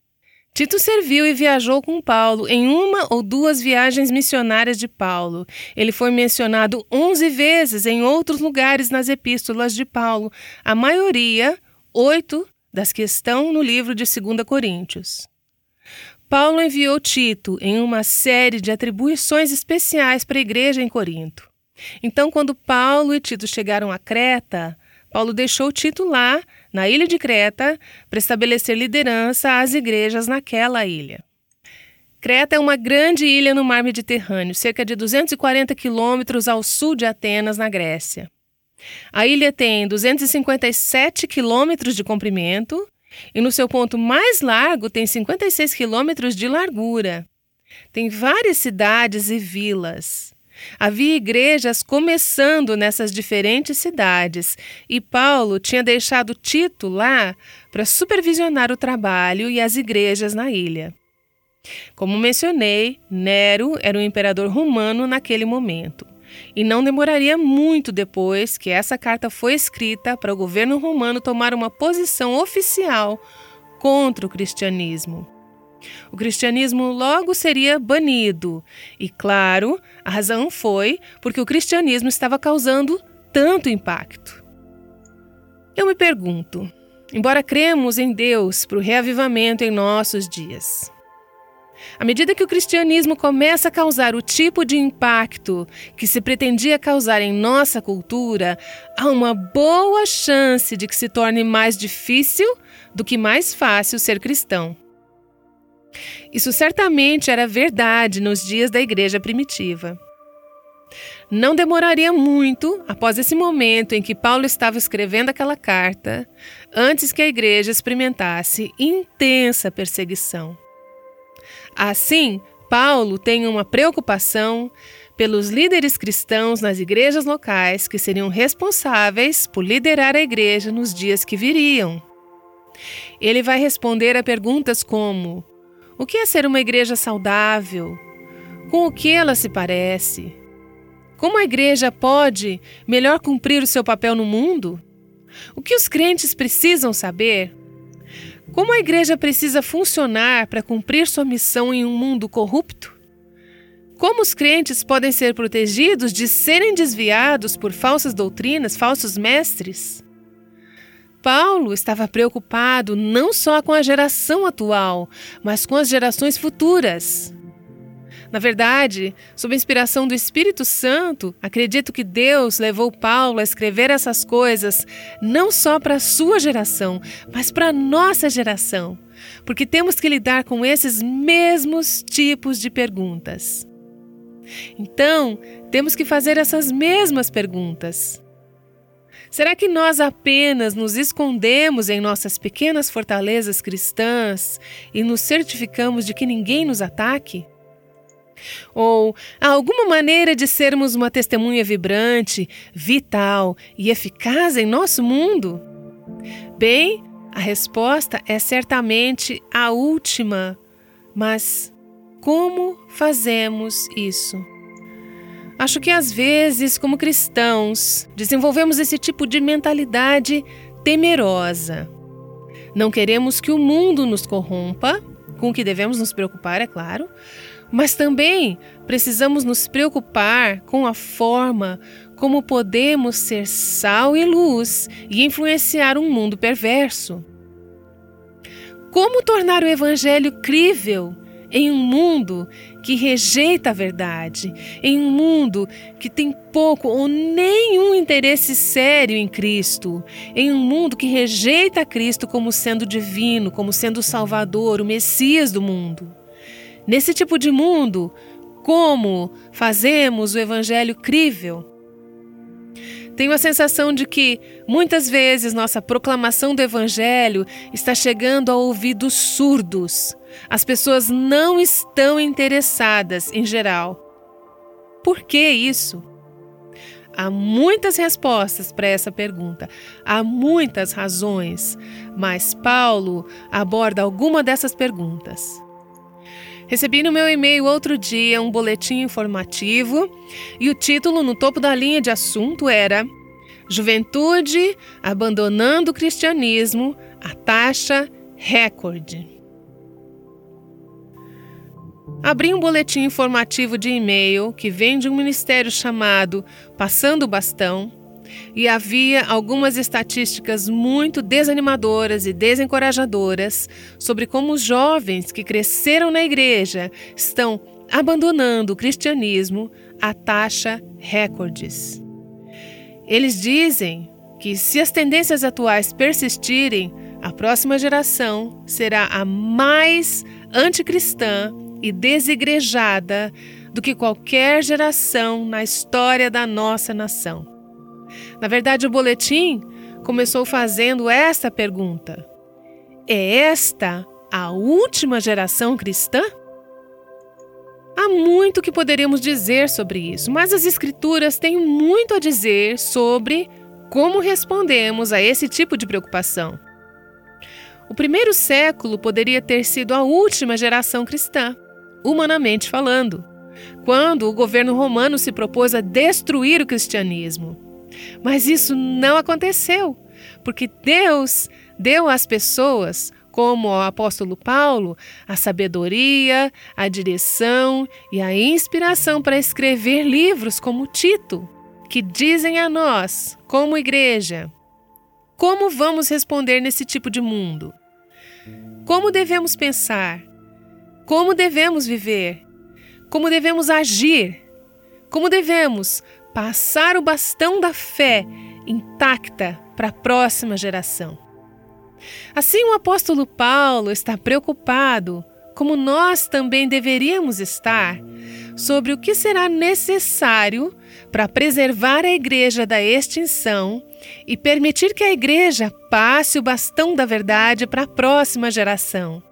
Tito 0.55 0.79
serviu 0.79 1.27
e 1.27 1.33
viajou 1.33 1.81
com 1.81 2.01
Paulo 2.03 2.47
em 2.47 2.69
uma 2.69 3.07
ou 3.11 3.23
duas 3.23 3.61
viagens 3.63 4.11
missionárias 4.11 4.77
de 4.77 4.87
Paulo. 4.87 5.47
Ele 5.75 5.91
foi 5.91 6.11
mencionado 6.11 6.87
onze 6.93 7.31
vezes 7.31 7.87
em 7.87 8.03
outros 8.03 8.39
lugares 8.39 8.91
nas 8.91 9.09
epístolas 9.09 9.75
de 9.75 9.87
Paulo, 9.87 10.31
a 10.63 10.75
maioria, 10.75 11.59
oito, 11.95 12.47
das 12.73 12.93
que 12.93 13.03
estão 13.03 13.51
no 13.51 13.63
livro 13.63 13.95
de 13.95 14.05
2 14.05 14.43
Coríntios. 14.45 15.27
Paulo 16.33 16.63
enviou 16.63 16.99
Tito 16.99 17.59
em 17.61 17.79
uma 17.79 18.03
série 18.03 18.59
de 18.59 18.73
atribuições 18.73 19.53
especiais 19.53 20.25
para 20.25 20.39
a 20.39 20.41
igreja 20.41 20.81
em 20.81 20.89
Corinto. 20.89 21.47
Então, 22.03 22.31
quando 22.31 22.55
Paulo 22.55 23.15
e 23.15 23.21
Tito 23.21 23.47
chegaram 23.47 23.93
a 23.93 23.99
Creta, 23.99 24.75
Paulo 25.11 25.35
deixou 25.35 25.71
Tito 25.71 26.09
lá, 26.09 26.43
na 26.73 26.89
ilha 26.89 27.07
de 27.07 27.19
Creta, 27.19 27.79
para 28.09 28.19
estabelecer 28.19 28.79
liderança 28.79 29.61
às 29.61 29.75
igrejas 29.75 30.27
naquela 30.27 30.87
ilha. 30.87 31.23
Creta 32.19 32.57
é 32.57 32.59
uma 32.59 32.77
grande 32.77 33.27
ilha 33.27 33.55
no 33.55 33.63
mar 33.63 33.85
Mediterrâneo, 33.85 34.55
cerca 34.55 34.87
de 34.87 34.97
240 34.97 35.75
quilômetros 35.75 36.49
ao 36.49 36.63
sul 36.63 36.97
de 36.97 37.05
Atenas, 37.05 37.59
na 37.59 37.69
Grécia. 37.69 38.31
A 39.13 39.27
ilha 39.27 39.53
tem 39.53 39.87
257 39.87 41.27
quilômetros 41.27 41.95
de 41.95 42.03
comprimento 42.03 42.89
e 43.35 43.41
no 43.41 43.53
seu 43.53 43.69
ponto 43.69 43.97
mais 43.99 44.41
largo 44.41 44.91
tem 44.91 45.07
56 45.07 45.75
quilômetros 45.75 46.35
de 46.35 46.49
largura. 46.49 47.27
Tem 47.93 48.09
várias 48.09 48.59
cidades 48.59 49.31
e 49.31 49.39
vilas. 49.39 50.33
Havia 50.79 51.17
igrejas 51.17 51.83
começando 51.83 52.77
nessas 52.77 53.11
diferentes 53.11 53.79
cidades, 53.79 54.57
e 54.89 55.01
Paulo 55.01 55.59
tinha 55.59 55.83
deixado 55.83 56.35
Tito 56.35 56.89
lá 56.89 57.35
para 57.71 57.85
supervisionar 57.85 58.71
o 58.71 58.77
trabalho 58.77 59.51
e 59.51 59.61
as 59.61 59.77
igrejas 59.77 60.35
na 60.35 60.51
ilha. 60.51 60.95
Como 61.95 62.19
mencionei, 62.19 62.99
Nero 63.11 63.79
era 63.81 63.97
o 63.97 64.03
imperador 64.03 64.49
romano 64.49 65.07
naquele 65.07 65.45
momento. 65.45 66.12
E 66.55 66.63
não 66.65 66.85
demoraria 66.85 67.37
muito 67.37 67.91
depois 67.91 68.57
que 68.59 68.71
essa 68.71 68.99
carta 68.99 69.31
foi 69.31 69.55
escrita 69.55 70.17
para 70.17 70.33
o 70.33 70.37
governo 70.37 70.79
romano 70.79 71.21
tomar 71.21 71.55
uma 71.55 71.71
posição 71.71 72.35
oficial 72.35 73.21
contra 73.79 74.27
o 74.27 74.29
cristianismo. 74.29 75.27
O 76.13 76.17
cristianismo 76.17 76.93
logo 76.93 77.35
seria 77.35 77.79
banido, 77.79 78.63
e 79.01 79.09
claro, 79.09 79.81
a 80.05 80.11
razão 80.11 80.51
foi 80.51 80.99
porque 81.21 81.41
o 81.41 81.47
cristianismo 81.47 82.09
estava 82.09 82.39
causando 82.39 83.01
tanto 83.33 83.69
impacto. 83.69 84.45
Eu 85.75 85.87
me 85.87 85.95
pergunto, 85.95 86.71
embora 87.13 87.43
cremos 87.43 87.99
em 87.99 88.13
Deus 88.13 88.65
para 88.65 88.79
o 88.79 88.81
reavivamento 88.81 89.65
em 89.65 89.71
nossos 89.71 90.29
dias, 90.29 90.92
à 91.99 92.05
medida 92.05 92.35
que 92.35 92.45
o 92.45 92.49
cristianismo 92.49 93.17
começa 93.17 93.69
a 93.69 93.71
causar 93.71 94.15
o 94.15 94.23
tipo 94.23 94.65
de 94.65 94.77
impacto 94.77 95.67
que 95.97 96.07
se 96.07 96.21
pretendia 96.21 96.79
causar 96.79 97.21
em 97.21 97.33
nossa 97.33 97.81
cultura, 97.81 98.59
há 98.99 99.09
uma 99.09 99.35
boa 99.35 100.07
chance 100.07 100.77
de 100.77 100.87
que 100.87 100.97
se 100.97 101.09
torne 101.09 101.45
mais 101.45 101.77
difícil 101.77 102.57
do 102.95 103.05
que 103.05 103.17
mais 103.17 103.55
fácil 103.55 103.99
ser 103.99 104.21
cristão. 104.21 104.77
Isso 106.33 106.53
certamente 106.53 107.31
era 107.31 107.47
verdade 107.47 108.21
nos 108.21 108.45
dias 108.45 108.71
da 108.71 108.81
igreja 108.81 109.21
primitiva. 109.21 109.99
Não 111.31 111.55
demoraria 111.55 112.13
muito 112.13 112.83
após 112.87 113.19
esse 113.19 113.35
momento 113.35 113.95
em 113.95 114.03
que 114.03 114.15
Paulo 114.15 114.45
estava 114.45 114.77
escrevendo 114.77 115.31
aquela 115.31 115.57
carta, 115.57 116.29
antes 116.75 117.13
que 117.13 117.23
a 117.23 117.27
igreja 117.27 117.71
experimentasse 117.71 118.71
intensa 118.79 119.71
perseguição. 119.71 120.62
Assim, 121.75 122.41
Paulo 122.69 123.19
tem 123.19 123.47
uma 123.47 123.65
preocupação 123.65 124.71
pelos 125.17 125.51
líderes 125.51 125.97
cristãos 125.97 126.61
nas 126.61 126.79
igrejas 126.79 127.25
locais 127.25 127.87
que 127.87 127.99
seriam 127.99 128.29
responsáveis 128.29 129.47
por 129.47 129.63
liderar 129.63 130.17
a 130.17 130.21
igreja 130.21 130.73
nos 130.73 130.95
dias 130.95 131.25
que 131.25 131.37
viriam. 131.37 132.03
Ele 133.21 133.43
vai 133.43 133.59
responder 133.59 134.17
a 134.17 134.23
perguntas 134.23 134.83
como: 134.83 135.45
o 135.99 136.07
que 136.07 136.19
é 136.19 136.27
ser 136.27 136.47
uma 136.47 136.61
igreja 136.61 136.97
saudável? 136.97 137.99
Com 138.71 138.87
o 138.87 138.93
que 138.93 139.11
ela 139.11 139.35
se 139.35 139.49
parece? 139.49 140.35
Como 141.17 141.39
a 141.39 141.45
igreja 141.45 141.93
pode 141.93 142.61
melhor 142.87 143.21
cumprir 143.21 143.63
o 143.63 143.67
seu 143.67 143.85
papel 143.85 144.15
no 144.15 144.25
mundo? 144.25 144.81
O 145.55 145.63
que 145.63 145.75
os 145.75 145.89
crentes 145.89 146.35
precisam 146.35 146.93
saber? 146.93 147.55
Como 148.53 148.73
a 148.73 148.79
igreja 148.79 149.17
precisa 149.17 149.63
funcionar 149.63 150.47
para 150.47 150.63
cumprir 150.63 151.09
sua 151.09 151.25
missão 151.25 151.73
em 151.73 151.87
um 151.87 151.97
mundo 151.97 152.29
corrupto? 152.29 152.95
Como 153.99 154.21
os 154.21 154.35
crentes 154.35 154.85
podem 154.85 155.11
ser 155.11 155.35
protegidos 155.35 156.13
de 156.13 156.29
serem 156.29 156.75
desviados 156.75 157.57
por 157.57 157.73
falsas 157.73 158.13
doutrinas, 158.13 158.77
falsos 158.77 159.17
mestres? 159.17 160.05
Paulo 161.23 161.73
estava 161.73 162.07
preocupado 162.07 162.95
não 162.95 163.33
só 163.33 163.63
com 163.63 163.73
a 163.73 163.81
geração 163.81 164.45
atual, 164.45 165.09
mas 165.43 165.65
com 165.65 165.77
as 165.77 165.89
gerações 165.89 166.37
futuras. 166.37 167.33
Na 168.33 168.39
verdade, 168.39 169.15
sob 169.37 169.53
a 169.53 169.57
inspiração 169.57 170.09
do 170.09 170.15
Espírito 170.15 170.65
Santo, 170.65 171.35
acredito 171.43 171.93
que 171.93 172.03
Deus 172.03 172.59
levou 172.59 172.91
Paulo 172.91 173.39
a 173.39 173.43
escrever 173.43 173.91
essas 173.91 174.25
coisas 174.25 174.87
não 175.21 175.53
só 175.53 175.79
para 175.79 175.97
a 175.97 176.01
sua 176.01 176.41
geração, 176.41 176.99
mas 177.31 177.53
para 177.53 177.69
a 177.69 177.73
nossa 177.73 178.31
geração, 178.31 178.99
porque 179.45 179.67
temos 179.67 180.01
que 180.01 180.09
lidar 180.09 180.45
com 180.45 180.65
esses 180.65 181.03
mesmos 181.03 182.03
tipos 182.03 182.59
de 182.59 182.71
perguntas. 182.71 183.67
Então, 184.79 185.39
temos 185.71 185.95
que 185.95 186.05
fazer 186.05 186.39
essas 186.39 186.73
mesmas 186.73 187.29
perguntas. 187.29 188.23
Será 189.31 189.55
que 189.55 189.69
nós 189.69 190.01
apenas 190.01 190.75
nos 190.75 190.97
escondemos 190.97 191.91
em 191.91 192.01
nossas 192.01 192.39
pequenas 192.39 192.91
fortalezas 192.91 193.61
cristãs 193.61 194.59
e 194.93 195.03
nos 195.03 195.21
certificamos 195.21 196.07
de 196.07 196.15
que 196.15 196.25
ninguém 196.25 196.65
nos 196.65 196.81
ataque? 196.81 197.47
Ou 198.75 199.15
há 199.41 199.49
alguma 199.49 199.87
maneira 199.87 200.35
de 200.35 200.47
sermos 200.47 200.95
uma 200.95 201.11
testemunha 201.11 201.65
vibrante, 201.65 202.49
vital 202.75 203.57
e 203.77 203.91
eficaz 203.91 204.57
em 204.57 204.67
nosso 204.67 205.03
mundo? 205.03 205.61
Bem, 206.59 207.03
a 207.33 207.41
resposta 207.41 208.21
é 208.27 208.39
certamente 208.39 209.43
a 209.53 209.71
última. 209.71 210.59
Mas 211.15 211.73
como 212.21 212.79
fazemos 212.89 213.75
isso? 213.97 214.37
Acho 215.59 215.81
que 215.81 215.91
às 215.91 216.11
vezes, 216.11 216.77
como 216.77 216.97
cristãos, 216.97 218.09
desenvolvemos 218.17 218.79
esse 218.79 218.99
tipo 218.99 219.27
de 219.27 219.41
mentalidade 219.41 220.45
temerosa. 220.83 221.89
Não 222.75 222.91
queremos 222.91 223.41
que 223.41 223.53
o 223.53 223.59
mundo 223.59 224.07
nos 224.07 224.27
corrompa, 224.27 225.01
com 225.39 225.51
o 225.51 225.53
que 225.53 225.65
devemos 225.65 225.99
nos 225.99 226.13
preocupar, 226.13 226.61
é 226.61 226.67
claro, 226.67 227.09
mas 227.73 227.95
também 227.95 228.59
precisamos 228.87 229.43
nos 229.43 229.67
preocupar 229.67 230.61
com 230.61 230.87
a 230.87 230.93
forma 230.93 231.81
como 232.15 232.43
podemos 232.43 233.17
ser 233.17 233.47
sal 233.47 234.17
e 234.17 234.25
luz 234.25 234.89
e 235.11 235.25
influenciar 235.25 235.97
um 235.97 236.09
mundo 236.09 236.37
perverso. 236.37 237.25
Como 238.93 239.23
tornar 239.23 239.65
o 239.65 239.67
Evangelho 239.67 240.31
crível 240.41 241.17
em 241.51 241.71
um 241.71 241.77
mundo 241.77 242.49
que 242.83 242.95
rejeita 242.95 243.71
a 243.71 243.75
verdade, 243.75 244.53
em 244.83 244.99
um 244.99 245.11
mundo 245.11 245.69
que 245.99 246.09
tem 246.09 246.35
pouco 246.53 246.89
ou 246.89 247.09
nenhum 247.09 247.95
interesse 247.95 248.55
sério 248.55 249.17
em 249.17 249.29
Cristo, 249.29 250.03
em 250.35 250.53
um 250.53 250.59
mundo 250.59 250.97
que 250.97 251.07
rejeita 251.07 251.85
Cristo 251.85 252.27
como 252.27 252.53
sendo 252.53 252.87
divino, 252.87 253.51
como 253.51 253.73
sendo 253.73 253.99
o 253.99 254.03
Salvador, 254.03 254.81
o 254.81 254.85
Messias 254.85 255.53
do 255.53 255.61
mundo. 255.61 256.22
Nesse 256.87 257.15
tipo 257.15 257.39
de 257.39 257.51
mundo, 257.51 258.13
como 258.63 259.33
fazemos 259.53 260.35
o 260.35 260.39
Evangelho 260.39 260.95
crível? 260.95 261.69
Tenho 263.17 263.33
a 263.33 263.39
sensação 263.39 263.93
de 263.93 264.07
que, 264.07 264.41
muitas 264.67 265.09
vezes, 265.09 265.53
nossa 265.53 265.83
proclamação 265.83 266.55
do 266.55 266.63
Evangelho 266.63 267.45
está 267.73 267.95
chegando 267.95 268.51
a 268.51 268.57
ouvidos 268.57 269.13
surdos. 269.13 270.17
As 270.49 270.65
pessoas 270.65 271.11
não 271.11 271.61
estão 271.61 272.19
interessadas 272.19 273.31
em 273.33 273.45
geral. 273.45 273.99
Por 275.05 275.23
que 275.23 275.51
isso? 275.51 276.03
Há 277.15 277.31
muitas 277.31 277.97
respostas 277.97 278.73
para 278.73 278.87
essa 278.87 279.13
pergunta, 279.13 279.69
há 280.03 280.25
muitas 280.25 280.93
razões, 280.93 281.77
mas 282.17 282.55
Paulo 282.55 283.27
aborda 283.51 284.01
alguma 284.01 284.43
dessas 284.43 284.75
perguntas. 284.75 285.62
Recebi 286.73 287.03
no 287.03 287.13
meu 287.13 287.29
e-mail 287.29 287.67
outro 287.67 287.99
dia 287.99 288.41
um 288.41 288.51
boletim 288.51 289.03
informativo 289.03 290.11
e 290.59 290.71
o 290.71 290.75
título 290.75 291.23
no 291.23 291.35
topo 291.35 291.61
da 291.61 291.75
linha 291.75 292.01
de 292.01 292.09
assunto 292.09 292.67
era 292.67 293.07
Juventude 293.69 294.75
abandonando 295.03 295.91
o 295.91 295.95
cristianismo, 295.95 296.97
a 297.21 297.35
taxa 297.35 298.09
recorde. 298.37 299.29
Abri 302.23 302.55
um 302.55 302.59
boletim 302.59 303.01
informativo 303.01 303.77
de 303.77 303.91
e-mail 303.91 304.51
que 304.51 304.71
vem 304.71 304.99
de 304.99 305.11
um 305.11 305.15
ministério 305.15 305.71
chamado 305.71 306.43
Passando 306.79 307.25
o 307.25 307.29
Bastão 307.29 307.93
e 308.55 308.69
havia 308.69 309.25
algumas 309.25 309.77
estatísticas 309.77 310.69
muito 310.69 311.23
desanimadoras 311.23 312.27
e 312.27 312.33
desencorajadoras 312.33 313.69
sobre 313.99 314.27
como 314.27 314.53
os 314.53 314.63
jovens 314.63 315.33
que 315.33 315.45
cresceram 315.45 316.11
na 316.11 316.23
igreja 316.23 316.91
estão 317.17 317.61
abandonando 317.91 318.73
o 318.73 318.77
cristianismo 318.77 319.71
a 320.01 320.15
taxa 320.15 320.81
recordes. 320.99 322.03
Eles 323.07 323.41
dizem 323.41 324.11
que, 324.41 324.57
se 324.57 324.81
as 324.81 324.91
tendências 324.91 325.45
atuais 325.45 325.93
persistirem, 325.93 326.93
a 327.21 327.33
próxima 327.33 327.79
geração 327.79 328.65
será 328.67 329.07
a 329.07 329.25
mais 329.25 330.25
anticristã 330.53 331.53
e 331.83 331.93
desigrejada 331.93 333.33
do 333.73 333.83
que 333.83 333.95
qualquer 333.95 334.63
geração 334.63 335.45
na 335.45 335.63
história 335.63 336.31
da 336.31 336.47
nossa 336.47 336.93
nação. 336.93 337.52
Na 338.43 338.49
verdade, 338.49 338.89
o 338.89 338.91
boletim 338.91 339.63
começou 340.05 340.45
fazendo 340.45 341.09
esta 341.09 341.49
pergunta: 341.49 342.27
É 343.07 343.37
esta 343.37 344.05
a 344.33 344.51
última 344.51 345.21
geração 345.21 345.77
cristã? 345.77 346.21
Há 347.97 348.09
muito 348.09 348.61
que 348.61 348.73
poderíamos 348.73 349.21
dizer 349.21 349.69
sobre 349.69 350.01
isso, 350.01 350.29
mas 350.29 350.53
as 350.53 350.67
Escrituras 350.67 351.39
têm 351.39 351.57
muito 351.57 352.15
a 352.15 352.19
dizer 352.19 352.81
sobre 352.81 353.49
como 353.91 354.19
respondemos 354.19 355.13
a 355.13 355.23
esse 355.23 355.49
tipo 355.49 355.77
de 355.77 355.87
preocupação. 355.87 356.59
O 357.89 357.95
primeiro 357.95 358.35
século 358.35 358.99
poderia 358.99 359.41
ter 359.41 359.63
sido 359.63 359.95
a 359.95 360.03
última 360.03 360.57
geração 360.57 361.05
cristã, 361.05 361.55
humanamente 362.03 362.69
falando, 362.69 363.23
quando 363.85 364.29
o 364.29 364.33
governo 364.33 364.75
romano 364.75 365.17
se 365.17 365.31
propôs 365.31 365.77
a 365.77 365.81
destruir 365.81 366.61
o 366.61 366.67
cristianismo. 366.67 367.72
Mas 368.23 368.47
isso 368.47 368.75
não 368.75 369.17
aconteceu, 369.17 369.97
porque 370.45 370.69
Deus 370.83 371.49
deu 371.79 372.09
às 372.09 372.27
pessoas, 372.27 373.13
como 373.31 373.69
ao 373.69 373.83
apóstolo 373.83 374.37
Paulo, 374.37 374.97
a 375.27 375.37
sabedoria, 375.37 376.53
a 376.77 376.89
direção 376.89 377.89
e 378.13 378.21
a 378.21 378.35
inspiração 378.35 379.23
para 379.23 379.39
escrever 379.39 380.05
livros 380.05 380.61
como 380.61 380.87
Tito, 380.87 381.49
que 381.89 382.03
dizem 382.03 382.59
a 382.59 382.69
nós, 382.69 383.37
como 383.49 383.77
igreja, 383.77 384.51
como 385.37 385.69
vamos 385.71 386.09
responder 386.09 386.61
nesse 386.61 386.85
tipo 386.85 387.11
de 387.11 387.21
mundo? 387.21 387.75
Como 388.85 389.11
devemos 389.11 389.57
pensar? 389.57 390.23
Como 391.05 391.35
devemos 391.35 391.85
viver? 391.85 392.47
Como 393.11 393.29
devemos 393.29 393.69
agir? 393.69 394.41
Como 395.11 395.29
devemos 395.29 396.03
passar 396.35 396.97
o 396.97 397.03
bastão 397.03 397.61
da 397.61 397.73
fé 397.73 398.27
intacta 398.67 399.59
para 399.77 399.89
a 399.89 399.93
próxima 399.93 400.57
geração. 400.57 401.19
Assim, 402.35 402.65
o 402.65 402.73
apóstolo 402.73 403.27
Paulo 403.27 403.91
está 403.91 404.17
preocupado, 404.19 405.25
como 405.55 405.77
nós 405.77 406.27
também 406.27 406.69
deveríamos 406.69 407.39
estar, 407.41 407.99
sobre 408.57 408.93
o 408.93 408.99
que 408.99 409.15
será 409.15 409.49
necessário 409.49 410.75
para 411.11 411.29
preservar 411.29 412.05
a 412.05 412.13
igreja 412.13 412.67
da 412.67 412.83
extinção 412.83 413.83
e 414.27 414.37
permitir 414.37 414.95
que 414.95 415.05
a 415.05 415.13
igreja 415.13 415.71
passe 415.91 416.39
o 416.39 416.43
bastão 416.43 416.95
da 416.95 417.05
verdade 417.05 417.67
para 417.67 417.83
a 417.83 417.87
próxima 417.87 418.51
geração. 418.51 419.23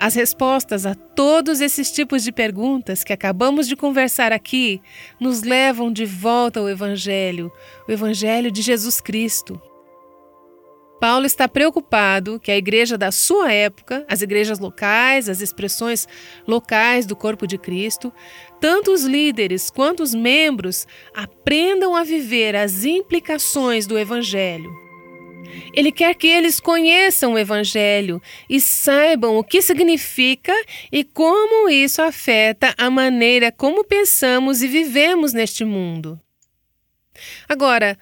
As 0.00 0.14
respostas 0.14 0.86
a 0.86 0.94
todos 0.94 1.60
esses 1.60 1.90
tipos 1.90 2.22
de 2.22 2.30
perguntas 2.30 3.02
que 3.02 3.12
acabamos 3.12 3.66
de 3.66 3.74
conversar 3.74 4.32
aqui 4.32 4.80
nos 5.18 5.42
levam 5.42 5.92
de 5.92 6.06
volta 6.06 6.60
ao 6.60 6.68
Evangelho, 6.68 7.50
o 7.88 7.90
Evangelho 7.90 8.52
de 8.52 8.62
Jesus 8.62 9.00
Cristo. 9.00 9.60
Paulo 11.00 11.26
está 11.26 11.48
preocupado 11.48 12.38
que 12.38 12.52
a 12.52 12.56
igreja 12.56 12.96
da 12.96 13.10
sua 13.10 13.52
época, 13.52 14.04
as 14.08 14.22
igrejas 14.22 14.60
locais, 14.60 15.28
as 15.28 15.40
expressões 15.40 16.06
locais 16.46 17.04
do 17.04 17.16
corpo 17.16 17.44
de 17.44 17.58
Cristo, 17.58 18.12
tanto 18.60 18.92
os 18.92 19.02
líderes 19.02 19.68
quanto 19.68 20.00
os 20.00 20.14
membros 20.14 20.86
aprendam 21.12 21.96
a 21.96 22.04
viver 22.04 22.54
as 22.54 22.84
implicações 22.84 23.84
do 23.84 23.98
Evangelho. 23.98 24.87
Ele 25.72 25.92
quer 25.92 26.14
que 26.14 26.26
eles 26.26 26.60
conheçam 26.60 27.34
o 27.34 27.38
Evangelho 27.38 28.20
e 28.48 28.60
saibam 28.60 29.36
o 29.36 29.44
que 29.44 29.62
significa 29.62 30.52
e 30.90 31.04
como 31.04 31.68
isso 31.68 32.02
afeta 32.02 32.74
a 32.76 32.90
maneira 32.90 33.52
como 33.52 33.84
pensamos 33.84 34.62
e 34.62 34.68
vivemos 34.68 35.32
neste 35.32 35.64
mundo. 35.64 36.18
Agora, 37.48 37.98